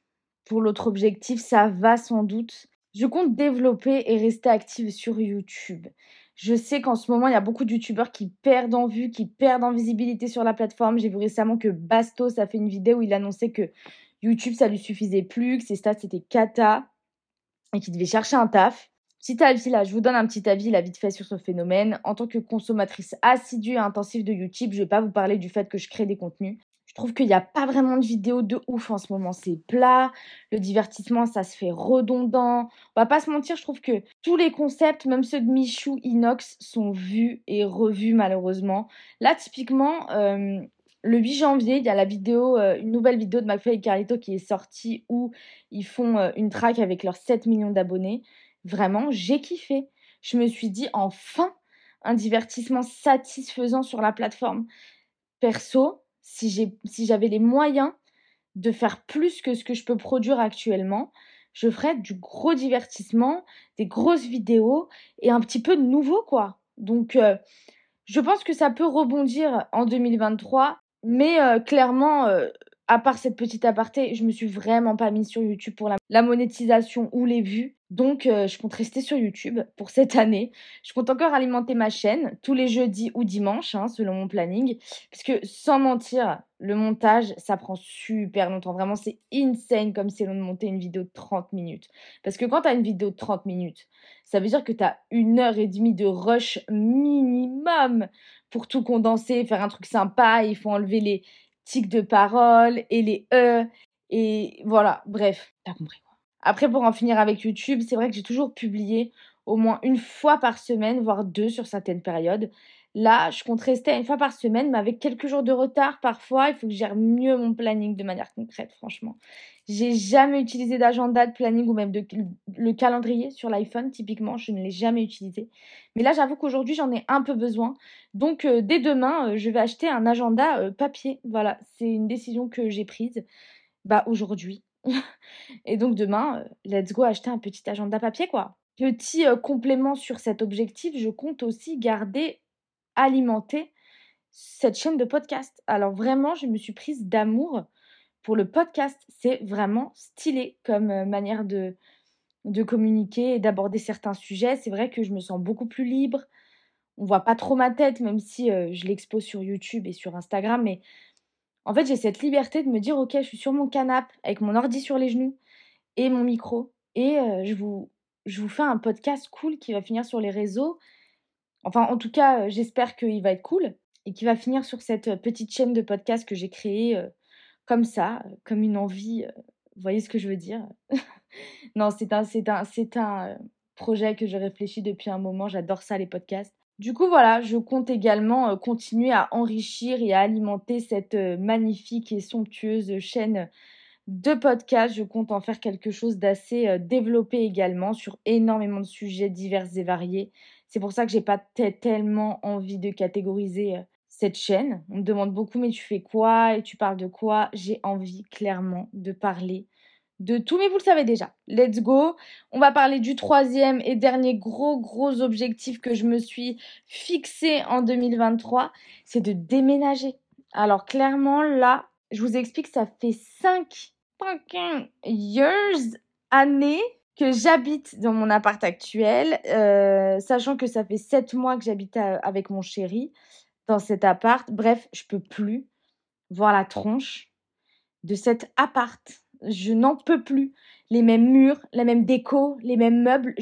pour 0.44 0.60
l'autre 0.60 0.86
objectif, 0.86 1.40
ça 1.40 1.68
va 1.68 1.96
sans 1.96 2.22
doute. 2.22 2.66
Je 2.94 3.06
compte 3.06 3.34
développer 3.34 4.04
et 4.06 4.18
rester 4.18 4.48
active 4.48 4.90
sur 4.90 5.20
YouTube. 5.20 5.88
Je 6.36 6.54
sais 6.54 6.80
qu'en 6.80 6.96
ce 6.96 7.10
moment, 7.10 7.28
il 7.28 7.32
y 7.32 7.36
a 7.36 7.40
beaucoup 7.40 7.64
de 7.64 7.72
youtubeurs 7.72 8.12
qui 8.12 8.30
perdent 8.42 8.74
en 8.74 8.86
vue, 8.86 9.10
qui 9.10 9.26
perdent 9.26 9.64
en 9.64 9.72
visibilité 9.72 10.26
sur 10.26 10.42
la 10.44 10.54
plateforme. 10.54 10.98
J'ai 10.98 11.08
vu 11.08 11.16
récemment 11.16 11.56
que 11.56 11.68
Bastos 11.68 12.38
a 12.38 12.46
fait 12.46 12.58
une 12.58 12.68
vidéo 12.68 12.98
où 12.98 13.02
il 13.02 13.12
annonçait 13.12 13.50
que 13.50 13.70
YouTube, 14.22 14.54
ça 14.54 14.68
lui 14.68 14.78
suffisait 14.78 15.22
plus, 15.22 15.58
que 15.58 15.64
ses 15.64 15.76
stats, 15.76 15.98
c'était 15.98 16.20
cata 16.20 16.86
et 17.74 17.80
qu'il 17.80 17.92
devait 17.92 18.06
chercher 18.06 18.36
un 18.36 18.46
taf. 18.46 18.90
Petit 19.20 19.42
avis 19.42 19.70
là, 19.70 19.84
je 19.84 19.92
vous 19.92 20.00
donne 20.00 20.16
un 20.16 20.26
petit 20.26 20.48
avis 20.48 20.70
là 20.70 20.80
vite 20.80 20.98
fait 20.98 21.10
sur 21.10 21.24
ce 21.24 21.38
phénomène. 21.38 22.00
En 22.04 22.14
tant 22.14 22.26
que 22.26 22.38
consommatrice 22.38 23.14
assidue 23.22 23.74
et 23.74 23.78
intensive 23.78 24.24
de 24.24 24.32
YouTube, 24.32 24.72
je 24.72 24.78
ne 24.78 24.82
vais 24.82 24.88
pas 24.88 25.00
vous 25.00 25.10
parler 25.10 25.38
du 25.38 25.48
fait 25.48 25.68
que 25.68 25.78
je 25.78 25.88
crée 25.88 26.04
des 26.04 26.16
contenus. 26.16 26.58
Je 26.94 27.00
trouve 27.00 27.12
qu'il 27.12 27.26
n'y 27.26 27.34
a 27.34 27.40
pas 27.40 27.66
vraiment 27.66 27.96
de 27.96 28.06
vidéos 28.06 28.42
de 28.42 28.60
ouf 28.68 28.92
en 28.92 28.98
ce 28.98 29.12
moment. 29.12 29.32
C'est 29.32 29.58
plat. 29.66 30.12
Le 30.52 30.60
divertissement, 30.60 31.26
ça 31.26 31.42
se 31.42 31.56
fait 31.56 31.72
redondant. 31.72 32.68
On 32.94 33.00
va 33.00 33.06
pas 33.06 33.18
se 33.18 33.30
mentir, 33.30 33.56
je 33.56 33.62
trouve 33.62 33.80
que 33.80 34.04
tous 34.22 34.36
les 34.36 34.52
concepts, 34.52 35.04
même 35.04 35.24
ceux 35.24 35.40
de 35.40 35.50
Michou, 35.50 35.98
Inox, 36.04 36.56
sont 36.60 36.92
vus 36.92 37.42
et 37.48 37.64
revus 37.64 38.14
malheureusement. 38.14 38.86
Là, 39.18 39.34
typiquement, 39.34 40.08
euh, 40.12 40.60
le 41.02 41.18
8 41.18 41.34
janvier, 41.34 41.78
il 41.78 41.84
y 41.84 41.88
a 41.88 41.96
la 41.96 42.04
vidéo, 42.04 42.56
euh, 42.58 42.78
une 42.78 42.92
nouvelle 42.92 43.18
vidéo 43.18 43.40
de 43.40 43.46
McFly 43.46 43.74
et 43.74 43.80
Carlito 43.80 44.16
qui 44.16 44.36
est 44.36 44.38
sortie 44.46 45.04
où 45.08 45.32
ils 45.72 45.84
font 45.84 46.16
euh, 46.16 46.30
une 46.36 46.48
track 46.48 46.78
avec 46.78 47.02
leurs 47.02 47.16
7 47.16 47.46
millions 47.46 47.72
d'abonnés. 47.72 48.22
Vraiment, 48.64 49.10
j'ai 49.10 49.40
kiffé. 49.40 49.88
Je 50.22 50.38
me 50.38 50.46
suis 50.46 50.70
dit, 50.70 50.88
enfin, 50.92 51.52
un 52.02 52.14
divertissement 52.14 52.82
satisfaisant 52.82 53.82
sur 53.82 54.00
la 54.00 54.12
plateforme. 54.12 54.66
Perso, 55.40 56.03
si 56.24 57.06
j'avais 57.06 57.28
les 57.28 57.38
moyens 57.38 57.92
de 58.56 58.72
faire 58.72 59.02
plus 59.02 59.42
que 59.42 59.54
ce 59.54 59.64
que 59.64 59.74
je 59.74 59.84
peux 59.84 59.96
produire 59.96 60.40
actuellement, 60.40 61.12
je 61.52 61.70
ferais 61.70 61.96
du 61.96 62.14
gros 62.14 62.54
divertissement, 62.54 63.44
des 63.78 63.86
grosses 63.86 64.26
vidéos 64.26 64.88
et 65.22 65.30
un 65.30 65.40
petit 65.40 65.62
peu 65.62 65.76
de 65.76 65.82
nouveau, 65.82 66.22
quoi. 66.22 66.58
Donc, 66.76 67.14
euh, 67.14 67.36
je 68.06 68.20
pense 68.20 68.44
que 68.44 68.52
ça 68.52 68.70
peut 68.70 68.86
rebondir 68.86 69.66
en 69.72 69.86
2023, 69.86 70.78
mais 71.04 71.40
euh, 71.40 71.60
clairement, 71.60 72.26
euh, 72.26 72.48
à 72.88 72.98
part 72.98 73.18
cette 73.18 73.36
petite 73.36 73.64
aparté, 73.64 74.14
je 74.14 74.24
me 74.24 74.32
suis 74.32 74.46
vraiment 74.46 74.96
pas 74.96 75.10
mise 75.10 75.28
sur 75.28 75.42
YouTube 75.42 75.74
pour 75.76 75.88
la, 75.88 76.22
monétisation 76.22 77.08
ou 77.12 77.24
les 77.24 77.40
vues. 77.40 77.73
Donc, 77.90 78.26
euh, 78.26 78.46
je 78.46 78.58
compte 78.58 78.74
rester 78.74 79.00
sur 79.00 79.16
YouTube 79.16 79.60
pour 79.76 79.90
cette 79.90 80.16
année. 80.16 80.52
Je 80.82 80.92
compte 80.92 81.10
encore 81.10 81.34
alimenter 81.34 81.74
ma 81.74 81.90
chaîne 81.90 82.36
tous 82.42 82.54
les 82.54 82.68
jeudis 82.68 83.10
ou 83.14 83.24
dimanches, 83.24 83.74
hein, 83.74 83.88
selon 83.88 84.14
mon 84.14 84.28
planning. 84.28 84.78
Parce 85.10 85.22
que, 85.22 85.44
sans 85.44 85.78
mentir, 85.78 86.42
le 86.58 86.74
montage, 86.74 87.34
ça 87.36 87.56
prend 87.56 87.74
super 87.76 88.50
longtemps. 88.50 88.72
Vraiment, 88.72 88.96
c'est 88.96 89.18
insane 89.32 89.92
comme 89.92 90.10
c'est 90.10 90.24
long 90.24 90.34
de 90.34 90.40
monter 90.40 90.66
une 90.66 90.78
vidéo 90.78 91.02
de 91.02 91.10
30 91.12 91.52
minutes. 91.52 91.88
Parce 92.22 92.36
que 92.36 92.46
quand 92.46 92.62
tu 92.62 92.68
as 92.68 92.74
une 92.74 92.82
vidéo 92.82 93.10
de 93.10 93.16
30 93.16 93.46
minutes, 93.46 93.86
ça 94.24 94.40
veut 94.40 94.48
dire 94.48 94.64
que 94.64 94.72
tu 94.72 94.82
as 94.82 94.98
une 95.10 95.38
heure 95.38 95.58
et 95.58 95.66
demie 95.68 95.94
de 95.94 96.06
rush 96.06 96.58
minimum 96.70 98.08
pour 98.50 98.66
tout 98.66 98.82
condenser, 98.82 99.44
faire 99.44 99.62
un 99.62 99.68
truc 99.68 99.86
sympa. 99.86 100.44
Il 100.44 100.56
faut 100.56 100.70
enlever 100.70 101.00
les, 101.00 101.22
tics 101.64 101.88
de 101.88 102.00
parole 102.00 102.84
et 102.90 103.02
les 103.02 103.26
E. 103.32 103.64
Et 104.10 104.62
voilà, 104.64 105.02
bref, 105.06 105.54
t'as 105.64 105.74
compris. 105.74 106.00
Après, 106.44 106.70
pour 106.70 106.82
en 106.82 106.92
finir 106.92 107.18
avec 107.18 107.40
YouTube, 107.40 107.80
c'est 107.86 107.96
vrai 107.96 108.08
que 108.08 108.14
j'ai 108.14 108.22
toujours 108.22 108.54
publié 108.54 109.12
au 109.46 109.56
moins 109.56 109.78
une 109.82 109.96
fois 109.96 110.38
par 110.38 110.58
semaine, 110.58 111.00
voire 111.00 111.24
deux 111.24 111.48
sur 111.48 111.66
certaines 111.66 112.02
périodes. 112.02 112.50
Là, 112.94 113.30
je 113.30 113.42
compte 113.42 113.60
rester 113.60 113.90
à 113.90 113.96
une 113.96 114.04
fois 114.04 114.16
par 114.16 114.32
semaine, 114.32 114.70
mais 114.70 114.78
avec 114.78 115.00
quelques 115.00 115.26
jours 115.26 115.42
de 115.42 115.50
retard 115.50 115.98
parfois. 116.00 116.50
Il 116.50 116.54
faut 116.54 116.68
que 116.68 116.72
je 116.72 116.78
gère 116.78 116.94
mieux 116.94 117.36
mon 117.36 117.52
planning 117.52 117.96
de 117.96 118.04
manière 118.04 118.32
concrète, 118.34 118.72
franchement. 118.78 119.16
J'ai 119.68 119.94
jamais 119.94 120.40
utilisé 120.40 120.78
d'agenda, 120.78 121.26
de 121.26 121.32
planning 121.32 121.66
ou 121.66 121.72
même 121.72 121.90
de, 121.90 122.06
le 122.56 122.72
calendrier 122.72 123.30
sur 123.30 123.48
l'iPhone, 123.48 123.90
typiquement. 123.90 124.36
Je 124.36 124.52
ne 124.52 124.62
l'ai 124.62 124.70
jamais 124.70 125.02
utilisé. 125.02 125.48
Mais 125.96 126.02
là, 126.02 126.12
j'avoue 126.12 126.36
qu'aujourd'hui, 126.36 126.74
j'en 126.74 126.92
ai 126.92 127.04
un 127.08 127.22
peu 127.22 127.34
besoin. 127.34 127.74
Donc, 128.12 128.44
euh, 128.44 128.60
dès 128.60 128.78
demain, 128.78 129.30
euh, 129.30 129.36
je 129.36 129.50
vais 129.50 129.60
acheter 129.60 129.88
un 129.88 130.06
agenda 130.06 130.58
euh, 130.58 130.70
papier. 130.70 131.18
Voilà, 131.24 131.58
c'est 131.78 131.88
une 131.88 132.06
décision 132.06 132.48
que 132.48 132.68
j'ai 132.68 132.84
prise 132.84 133.24
bah, 133.84 134.04
aujourd'hui. 134.06 134.62
Et 135.64 135.76
donc, 135.76 135.94
demain, 135.94 136.44
let's 136.64 136.92
go 136.92 137.02
acheter 137.02 137.30
un 137.30 137.38
petit 137.38 137.68
agenda 137.68 137.98
papier, 137.98 138.28
quoi. 138.28 138.56
Petit 138.76 139.24
complément 139.42 139.94
sur 139.94 140.18
cet 140.18 140.42
objectif, 140.42 140.96
je 140.96 141.08
compte 141.08 141.42
aussi 141.42 141.78
garder 141.78 142.40
alimenter 142.96 143.72
cette 144.30 144.76
chaîne 144.76 144.96
de 144.96 145.04
podcast. 145.04 145.62
Alors 145.66 145.92
vraiment, 145.92 146.34
je 146.34 146.46
me 146.46 146.58
suis 146.58 146.72
prise 146.72 147.06
d'amour 147.06 147.64
pour 148.22 148.34
le 148.34 148.50
podcast. 148.50 149.00
C'est 149.08 149.40
vraiment 149.44 149.92
stylé 149.94 150.58
comme 150.64 150.90
euh, 150.90 151.04
manière 151.04 151.44
de, 151.44 151.76
communiquer 152.66 153.36
et 153.36 153.38
d'aborder 153.38 153.78
certains 153.78 154.14
sujets. 154.14 154.56
C'est 154.56 154.70
vrai 154.70 154.90
que 154.90 155.04
je 155.04 155.12
me 155.12 155.20
sens 155.20 155.40
beaucoup 155.40 155.66
plus 155.66 155.84
libre. 155.84 156.24
On 156.96 157.04
voit 157.04 157.24
pas 157.24 157.36
trop 157.36 157.54
ma 157.54 157.70
tête, 157.70 158.00
même 158.00 158.18
si 158.18 158.50
euh, 158.50 158.72
je 158.72 158.86
l'expose 158.86 159.22
sur 159.22 159.42
YouTube 159.42 159.86
et 159.86 159.92
sur 159.92 160.16
Instagram. 160.16 160.62
Mais 160.62 160.80
en 161.64 161.74
fait, 161.74 161.86
j'ai 161.86 161.96
cette 161.96 162.20
liberté 162.20 162.62
de 162.62 162.68
me 162.68 162.78
dire, 162.78 162.96
ok, 162.98 163.12
je 163.14 163.26
suis 163.26 163.38
sur 163.38 163.52
mon 163.52 163.68
canapé 163.68 164.12
avec 164.22 164.40
mon 164.40 164.54
ordi 164.54 164.80
sur 164.80 164.98
les 164.98 165.08
genoux 165.08 165.38
et 165.96 166.10
mon 166.10 166.24
micro. 166.24 166.72
Et 166.94 167.18
euh, 167.18 167.44
je, 167.44 167.54
vous, 167.54 167.90
je 168.26 168.40
vous 168.40 168.48
fais 168.48 168.62
un 168.62 168.78
podcast 168.78 169.28
cool 169.30 169.58
qui 169.58 169.72
va 169.72 169.82
finir 169.82 170.04
sur 170.04 170.20
les 170.20 170.30
réseaux 170.30 170.78
Enfin, 171.66 171.86
en 171.86 171.96
tout 171.96 172.10
cas, 172.10 172.42
euh, 172.42 172.50
j'espère 172.50 172.94
qu'il 172.94 173.22
va 173.22 173.32
être 173.32 173.42
cool 173.42 173.74
et 174.04 174.12
qu'il 174.12 174.26
va 174.26 174.36
finir 174.36 174.64
sur 174.64 174.82
cette 174.82 175.08
euh, 175.08 175.16
petite 175.16 175.50
chaîne 175.50 175.72
de 175.72 175.80
podcast 175.80 176.28
que 176.28 176.34
j'ai 176.34 176.50
créée 176.50 177.02
comme 177.64 177.84
ça, 177.84 178.22
comme 178.44 178.62
une 178.62 178.76
envie. 178.76 179.24
vous 179.74 179.82
voyez 179.82 180.00
ce 180.00 180.10
que 180.10 180.18
je 180.18 180.28
veux 180.28 180.36
dire? 180.36 180.66
Non, 181.74 181.90
c'est 181.90 182.12
un, 182.12 182.22
c'est 182.22 182.48
un, 182.48 182.64
c'est 182.64 182.96
un 182.96 183.36
projet 183.74 184.14
que 184.14 184.24
je 184.24 184.36
réfléchis 184.36 184.82
depuis 184.82 185.10
un 185.10 185.18
moment. 185.18 185.48
J'adore 185.48 185.82
ça, 185.82 185.98
les 185.98 186.06
podcasts. 186.06 186.54
Du 186.78 186.92
coup, 186.92 187.06
voilà, 187.08 187.40
je 187.40 187.56
compte 187.56 187.88
également 187.88 188.56
continuer 188.56 189.12
à 189.12 189.28
enrichir 189.30 190.02
et 190.02 190.12
à 190.12 190.20
alimenter 190.20 190.80
cette 190.80 191.14
magnifique 191.14 192.10
et 192.12 192.20
somptueuse 192.20 192.98
chaîne 192.98 193.48
de 194.06 194.34
podcast. 194.34 194.94
Je 194.94 195.02
compte 195.02 195.32
en 195.32 195.40
faire 195.40 195.60
quelque 195.60 195.90
chose 195.90 196.18
d'assez 196.18 196.68
euh, 196.68 196.78
développé 196.78 197.38
également 197.38 197.92
sur 197.92 198.18
énormément 198.26 198.80
de 198.80 198.86
sujets 198.86 199.30
divers 199.30 199.76
et 199.76 199.84
variés. 199.84 200.30
C'est 200.68 200.80
pour 200.80 200.92
ça 200.92 201.06
que 201.06 201.12
j'ai 201.12 201.20
pas 201.20 201.38
tellement 201.38 202.40
envie 202.42 202.78
de 202.78 202.90
catégoriser 202.90 203.76
euh, 203.76 203.82
cette 204.08 204.36
chaîne. 204.36 204.84
On 204.90 204.98
me 204.98 205.02
demande 205.02 205.32
beaucoup, 205.32 205.58
mais 205.58 205.70
tu 205.70 205.82
fais 205.82 206.00
quoi? 206.00 206.56
Et 206.56 206.62
tu 206.62 206.76
parles 206.76 206.96
de 206.96 207.06
quoi? 207.06 207.48
J'ai 207.52 207.80
envie 207.82 208.24
clairement 208.24 208.88
de 208.92 209.12
parler 209.12 209.66
de 210.20 210.38
tout, 210.38 210.58
mais 210.58 210.68
vous 210.68 210.78
le 210.78 210.82
savez 210.82 211.04
déjà. 211.04 211.34
Let's 211.48 211.80
go. 211.80 212.16
On 212.52 212.60
va 212.60 212.72
parler 212.72 213.00
du 213.00 213.16
troisième 213.16 213.80
et 213.84 213.96
dernier 213.96 214.36
gros, 214.36 214.78
gros 214.78 215.20
objectif 215.20 215.80
que 215.80 215.94
je 215.94 216.04
me 216.04 216.18
suis 216.18 216.60
fixé 216.86 217.62
en 217.68 217.82
2023, 217.82 218.72
c'est 219.04 219.20
de 219.20 219.32
déménager. 219.32 220.14
Alors 220.52 220.84
clairement, 220.84 221.42
là, 221.42 221.86
je 222.10 222.20
vous 222.20 222.36
explique, 222.36 222.68
ça 222.68 222.86
fait 223.00 223.18
5 223.42 223.92
fucking 224.18 224.88
years, 225.04 225.98
années 226.30 226.82
que 227.16 227.32
j'habite 227.32 228.00
dans 228.00 228.12
mon 228.12 228.30
appart 228.30 228.62
actuel, 228.62 229.40
euh, 229.46 230.18
sachant 230.20 230.56
que 230.56 230.66
ça 230.66 230.84
fait 230.84 230.96
7 230.96 231.34
mois 231.34 231.56
que 231.56 231.64
j'habite 231.64 231.96
avec 231.96 232.50
mon 232.50 232.62
chéri 232.62 233.12
dans 233.68 233.78
cet 233.78 234.04
appart. 234.04 234.50
Bref, 234.50 234.88
je 234.92 235.04
peux 235.08 235.20
plus 235.20 235.66
voir 236.30 236.52
la 236.52 236.64
tronche 236.64 237.30
de 238.02 238.14
cet 238.14 238.52
appart 238.56 239.23
je 239.48 239.72
n'en 239.72 239.96
peux 239.96 240.22
plus. 240.22 240.52
Les 240.90 241.02
mêmes 241.02 241.30
murs, 241.30 241.60
la 241.72 241.84
même 241.84 242.04
déco, 242.04 242.58
les 242.62 242.76
mêmes 242.76 243.02
meubles. 243.02 243.34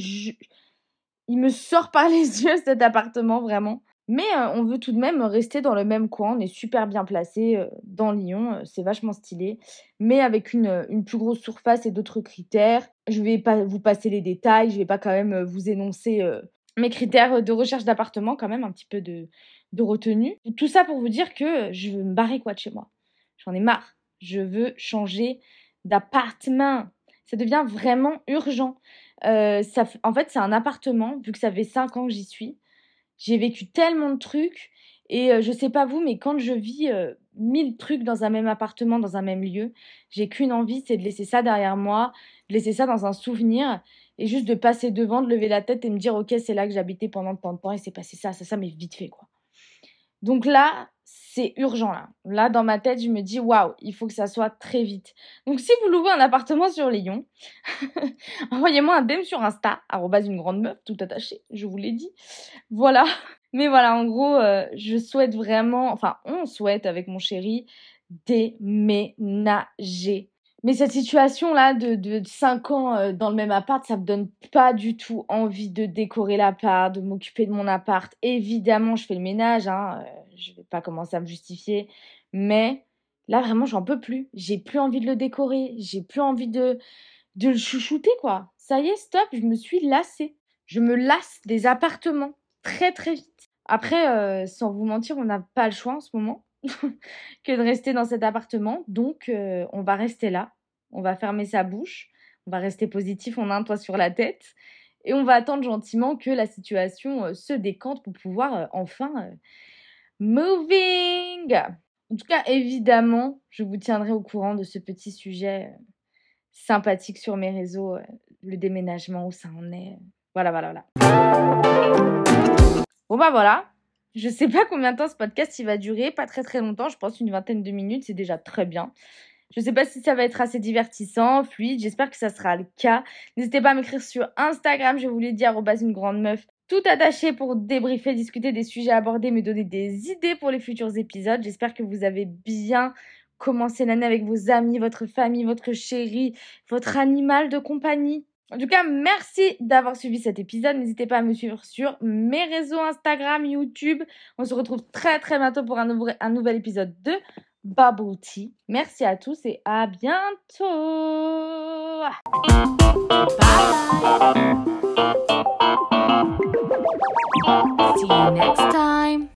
Il 1.29 1.39
me 1.39 1.49
sort 1.49 1.91
par 1.91 2.09
les 2.09 2.45
yeux 2.45 2.57
cet 2.65 2.83
appartement, 2.83 3.41
vraiment. 3.41 3.83
Mais 4.09 4.25
euh, 4.37 4.53
on 4.55 4.65
veut 4.65 4.79
tout 4.79 4.93
de 4.93 4.99
même 4.99 5.23
rester 5.23 5.61
dans 5.61 5.75
le 5.75 5.85
même 5.85 6.09
coin. 6.09 6.37
On 6.37 6.41
est 6.41 6.53
super 6.53 6.87
bien 6.87 7.05
placé 7.05 7.57
euh, 7.57 7.69
dans 7.85 8.13
Lyon. 8.13 8.55
Euh, 8.55 8.65
c'est 8.65 8.83
vachement 8.83 9.13
stylé. 9.13 9.59
Mais 10.01 10.21
avec 10.21 10.53
une, 10.53 10.87
une 10.89 11.05
plus 11.05 11.19
grosse 11.19 11.41
surface 11.41 11.87
et 11.87 11.93
d'autres 11.93 12.21
critères. 12.21 12.87
Je 13.09 13.23
vais 13.23 13.39
pas 13.39 13.65
vous 13.65 13.81
passer 13.81 14.11
les 14.11 14.21
détails. 14.21 14.71
Je 14.71 14.79
vais 14.79 14.87
pas 14.87 14.99
quand 14.99 15.11
même 15.11 15.43
vous 15.45 15.69
énoncer 15.69 16.21
mes 16.77 16.91
critères 16.91 17.43
de 17.43 17.53
recherche 17.53 17.85
d'appartement, 17.85 18.37
quand 18.37 18.49
même, 18.49 18.65
un 18.65 18.73
petit 18.73 18.87
peu 18.87 19.01
de, 19.01 19.29
de 19.73 19.83
retenue. 19.83 20.39
Tout 20.57 20.69
ça 20.69 20.85
pour 20.85 20.99
vous 20.99 21.09
dire 21.09 21.35
que 21.35 21.73
je 21.73 21.91
veux 21.91 22.05
me 22.05 22.15
barrer 22.15 22.41
quoi 22.41 22.55
de 22.55 22.59
chez 22.59 22.71
moi. 22.71 22.91
J'en 23.39 23.53
ai 23.53 23.61
marre. 23.61 23.97
Je 24.21 24.41
veux 24.41 24.75
changer 24.77 25.41
d'appartement. 25.85 26.87
Ça 27.27 27.37
devient 27.37 27.65
vraiment 27.67 28.23
urgent. 28.29 28.77
Euh, 29.25 29.63
ça, 29.63 29.85
en 30.03 30.13
fait, 30.13 30.31
c'est 30.31 30.39
un 30.39 30.53
appartement, 30.53 31.19
vu 31.19 31.33
que 31.33 31.39
ça 31.39 31.53
fait 31.53 31.65
5 31.65 31.97
ans 31.97 32.07
que 32.07 32.13
j'y 32.13 32.25
suis. 32.25 32.59
J'ai 33.19 33.39
vécu 33.39 33.67
tellement 33.69 34.11
de 34.11 34.19
trucs. 34.19 34.71
Et 35.09 35.33
euh, 35.33 35.43
je 35.43 35.53
sais 35.53 35.71
pas 35.71 35.85
vous, 35.85 36.01
mais 36.01 36.19
quand 36.19 36.39
je 36.39 36.53
vis 36.53 36.89
euh, 36.91 37.13
mille 37.35 37.77
trucs 37.77 38.03
dans 38.03 38.25
un 38.25 38.31
même 38.31 38.47
appartement, 38.47 38.99
dans 38.99 39.17
un 39.17 39.23
même 39.23 39.43
lieu, 39.43 39.73
j'ai 40.11 40.29
qu'une 40.29 40.53
envie, 40.53 40.83
c'est 40.87 40.97
de 40.97 41.03
laisser 41.03 41.25
ça 41.25 41.43
derrière 41.43 41.77
moi, 41.77 42.13
de 42.49 42.55
laisser 42.55 42.73
ça 42.73 42.87
dans 42.87 43.05
un 43.05 43.13
souvenir, 43.13 43.83
et 44.19 44.27
juste 44.27 44.47
de 44.47 44.55
passer 44.55 44.91
devant, 44.91 45.21
de 45.21 45.29
lever 45.29 45.49
la 45.49 45.63
tête 45.63 45.85
et 45.85 45.91
me 45.91 45.99
dire, 45.99 46.15
ok, 46.15 46.35
c'est 46.39 46.55
là 46.55 46.67
que 46.67 46.73
j'habitais 46.73 47.09
pendant 47.09 47.37
tant 47.37 47.53
de 47.53 47.59
temps, 47.59 47.73
et 47.73 47.79
c'est 47.79 47.91
passé 47.91 48.17
ça, 48.17 48.33
ça, 48.33 48.45
ça, 48.45 48.57
mais 48.57 48.69
vite 48.69 48.95
fait, 48.95 49.09
quoi. 49.09 49.29
Donc 50.23 50.47
là, 50.47 50.89
c'est 51.35 51.53
urgent 51.57 51.93
là. 51.93 52.09
Là, 52.25 52.49
dans 52.49 52.65
ma 52.65 52.79
tête, 52.79 53.01
je 53.01 53.09
me 53.09 53.21
dis 53.23 53.41
waouh, 53.41 53.73
il 53.81 53.95
faut 53.95 54.07
que 54.07 54.13
ça 54.13 54.27
soit 54.27 54.51
très 54.51 54.83
vite. 54.83 55.15
Donc, 55.47 55.61
si 55.61 55.73
vous 55.83 55.89
louez 55.91 56.11
un 56.11 56.21
appartement 56.21 56.71
sur 56.71 56.91
Lyon, 56.91 57.25
envoyez-moi 58.51 58.97
un 58.97 59.03
DM 59.03 59.23
sur 59.23 59.43
Insta, 59.43 59.81
une 59.93 60.37
grande 60.37 60.61
meuf, 60.61 60.79
tout 60.85 60.97
attaché, 61.01 61.43
je 61.51 61.67
vous 61.67 61.77
l'ai 61.77 61.93
dit. 61.93 62.11
Voilà. 62.71 63.05
Mais 63.55 63.69
voilà, 63.69 63.95
en 63.95 64.07
gros, 64.07 64.37
euh, 64.37 64.67
je 64.75 64.97
souhaite 64.97 65.35
vraiment, 65.35 65.93
enfin, 65.93 66.17
on 66.25 66.47
souhaite 66.47 66.87
avec 66.87 67.07
mon 67.07 67.19
chéri 67.19 67.67
déménager 68.27 69.21
mais 70.65 70.75
cette 70.75 70.93
situation-là 70.93 71.75
de, 71.75 71.97
de 71.97 72.23
5 72.25 72.71
ans 72.71 72.95
euh, 72.95 73.13
dans 73.13 73.31
le 73.31 73.35
même 73.35 73.51
appart, 73.51 73.85
ça 73.85 73.97
me 73.97 74.05
donne 74.05 74.29
pas 74.53 74.73
du 74.73 74.97
tout 74.97 75.25
envie 75.29 75.71
de 75.71 75.87
décorer 75.87 76.37
l'appart, 76.37 76.95
de 76.95 77.01
m'occuper 77.01 77.47
de 77.47 77.53
mon 77.53 77.67
appart. 77.67 78.15
Évidemment, 78.23 78.95
je 78.95 79.05
fais 79.05 79.15
le 79.15 79.21
ménage, 79.21 79.67
hein, 79.67 80.03
euh, 80.03 80.22
je 80.43 80.55
vais 80.55 80.65
pas 80.65 80.81
commencer 80.81 81.17
à 81.17 81.21
me 81.21 81.27
justifier, 81.27 81.89
mais 82.33 82.85
là 83.29 83.41
vraiment, 83.41 83.67
j'en 83.67 83.83
peux 83.83 84.01
plus. 84.01 84.29
J'ai 84.35 84.59
plus 84.59 84.79
envie 84.79 85.01
de 85.01 85.07
le 85.07 85.17
décorer, 85.17 85.75
j'ai 85.79 86.03
plus 86.03 86.21
envie 86.21 86.49
de, 86.49 86.79
de 87.37 87.49
le 87.49 87.57
chouchouter, 87.57 88.11
quoi. 88.21 88.53
Ça 88.57 88.81
y 88.81 88.89
est, 88.89 88.97
stop, 88.97 89.29
je 89.33 89.41
me 89.41 89.55
suis 89.55 89.81
lassée. 89.87 90.37
Je 90.67 90.81
me 90.81 90.95
lasse 90.95 91.41
des 91.45 91.67
appartements 91.67 92.39
très 92.63 92.93
très 92.93 93.15
vite. 93.15 93.51
Après, 93.67 94.09
euh, 94.09 94.47
sans 94.47 94.73
vous 94.73 94.85
mentir, 94.85 95.19
on 95.19 95.25
n'a 95.25 95.47
pas 95.55 95.67
le 95.67 95.75
choix 95.75 95.97
en 95.97 96.01
ce 96.01 96.11
moment. 96.15 96.45
que 97.45 97.57
de 97.57 97.63
rester 97.63 97.93
dans 97.93 98.05
cet 98.05 98.23
appartement. 98.23 98.85
Donc, 98.89 99.29
euh, 99.29 99.67
on 99.73 99.83
va 99.83 99.97
rester 99.97 100.31
là. 100.31 100.53
On 100.91 101.03
va 101.03 101.17
fermer 101.17 101.45
sa 101.45 101.65
bouche. 101.65 102.11
On 102.47 102.51
va 102.51 102.59
rester 102.59 102.87
positif. 102.87 103.39
On 103.39 103.51
a 103.51 103.55
un 103.57 103.65
toit 103.65 103.77
sur 103.77 103.97
la 103.97 104.11
tête. 104.11 104.55
Et 105.05 105.15
on 105.15 105.25
va 105.25 105.35
attendre 105.35 105.65
gentiment 105.65 106.17
que 106.17 106.31
la 106.31 106.47
situation 106.47 107.25
euh, 107.25 107.35
se 107.35 107.53
décante 107.53 108.05
pour 108.05 108.13
pouvoir 108.13 108.69
enfin 108.73 109.31
moving. 110.23 111.53
En 111.53 112.17
tout 112.17 112.27
cas, 112.29 112.45
évidemment, 112.47 113.41
je 113.51 113.65
vous 113.65 113.77
tiendrai 113.77 114.13
au 114.13 114.21
courant 114.21 114.55
de 114.55 114.63
ce 114.63 114.79
petit 114.79 115.11
sujet 115.11 115.73
sympathique 116.53 117.19
sur 117.19 117.37
mes 117.37 117.51
réseaux, 117.51 117.97
le 118.43 118.57
déménagement, 118.57 119.27
où 119.27 119.33
ça 119.33 119.49
en 119.49 119.73
est. 119.73 119.99
Voilà, 120.35 120.53
voilà, 120.53 120.73
voilà. 120.73 120.87
Bon 123.09 123.19
bah 123.19 123.31
voilà, 123.31 123.67
je 124.15 124.29
sais 124.29 124.49
pas 124.49 124.65
combien 124.65 124.93
de 124.93 124.99
temps 124.99 125.09
ce 125.09 125.17
podcast 125.17 125.59
il 125.59 125.67
va 125.67 125.77
durer, 125.77 126.13
pas 126.13 126.27
très 126.27 126.43
très 126.43 126.61
longtemps, 126.61 126.89
je 126.89 126.97
pense 126.97 127.19
une 127.21 127.31
vingtaine 127.31 127.63
de 127.63 127.71
minutes, 127.73 128.05
c'est 128.05 128.15
déjà 128.15 128.39
très 128.39 128.65
bien. 128.65 128.93
Je 129.55 129.61
sais 129.61 129.73
pas 129.73 129.85
si 129.85 130.01
ça 130.01 130.15
va 130.15 130.25
être 130.25 130.41
assez 130.41 130.61
divertissant, 130.61 131.45
fluide, 131.45 131.81
j'espère 131.81 132.09
que 132.09 132.17
ça 132.17 132.31
sera 132.31 132.57
le 132.57 132.67
cas. 132.77 133.05
N'hésitez 133.37 133.61
pas 133.61 133.71
à 133.71 133.75
m'écrire 133.75 134.01
sur 134.01 134.29
Instagram, 134.37 134.99
je 134.99 135.09
vous 135.09 135.19
l'ai 135.19 135.33
dit, 135.33 135.45
une 135.45 135.93
grande 135.93 136.23
meuf, 136.23 136.47
tout 136.73 136.89
attaché 136.89 137.35
pour 137.35 137.55
débriefer, 137.55 138.15
discuter 138.15 138.51
des 138.51 138.63
sujets 138.63 138.93
abordés, 138.93 139.31
me 139.31 139.43
donner 139.43 139.63
des 139.63 140.09
idées 140.09 140.37
pour 140.37 140.51
les 140.51 140.59
futurs 140.59 140.97
épisodes. 140.97 141.43
J'espère 141.43 141.75
que 141.75 141.83
vous 141.83 142.03
avez 142.03 142.25
bien 142.25 142.95
commencé 143.37 143.85
l'année 143.85 144.07
avec 144.07 144.25
vos 144.25 144.51
amis, 144.51 144.79
votre 144.79 145.05
famille, 145.05 145.45
votre 145.45 145.75
chéri, 145.75 146.35
votre 146.71 146.97
animal 146.97 147.51
de 147.51 147.59
compagnie. 147.59 148.25
En 148.51 148.57
tout 148.57 148.67
cas, 148.67 148.85
merci 148.85 149.43
d'avoir 149.61 149.97
suivi 149.97 150.19
cet 150.19 150.39
épisode. 150.39 150.79
N'hésitez 150.79 151.07
pas 151.07 151.19
à 151.19 151.23
me 151.23 151.35
suivre 151.35 151.63
sur 151.63 151.99
mes 152.01 152.45
réseaux 152.45 152.81
Instagram, 152.81 153.45
YouTube. 153.45 154.03
On 154.39 154.47
se 154.47 154.55
retrouve 154.55 154.83
très 154.93 155.19
très 155.19 155.39
bientôt 155.39 155.65
pour 155.65 155.79
un, 155.79 155.85
nouvel, 155.85 156.17
un 156.21 156.31
nouvel 156.31 156.57
épisode 156.57 156.95
de 157.03 157.13
Bubble 157.65 158.19
Tea. 158.19 158.55
Merci 158.69 159.05
à 159.05 159.17
tous 159.17 159.45
et 159.45 159.61
à 159.67 159.87
bientôt. 159.89 160.65
Bye. 164.97 165.32
See 167.45 168.07
you 168.07 168.31
next 168.31 168.59
time. 168.73 169.29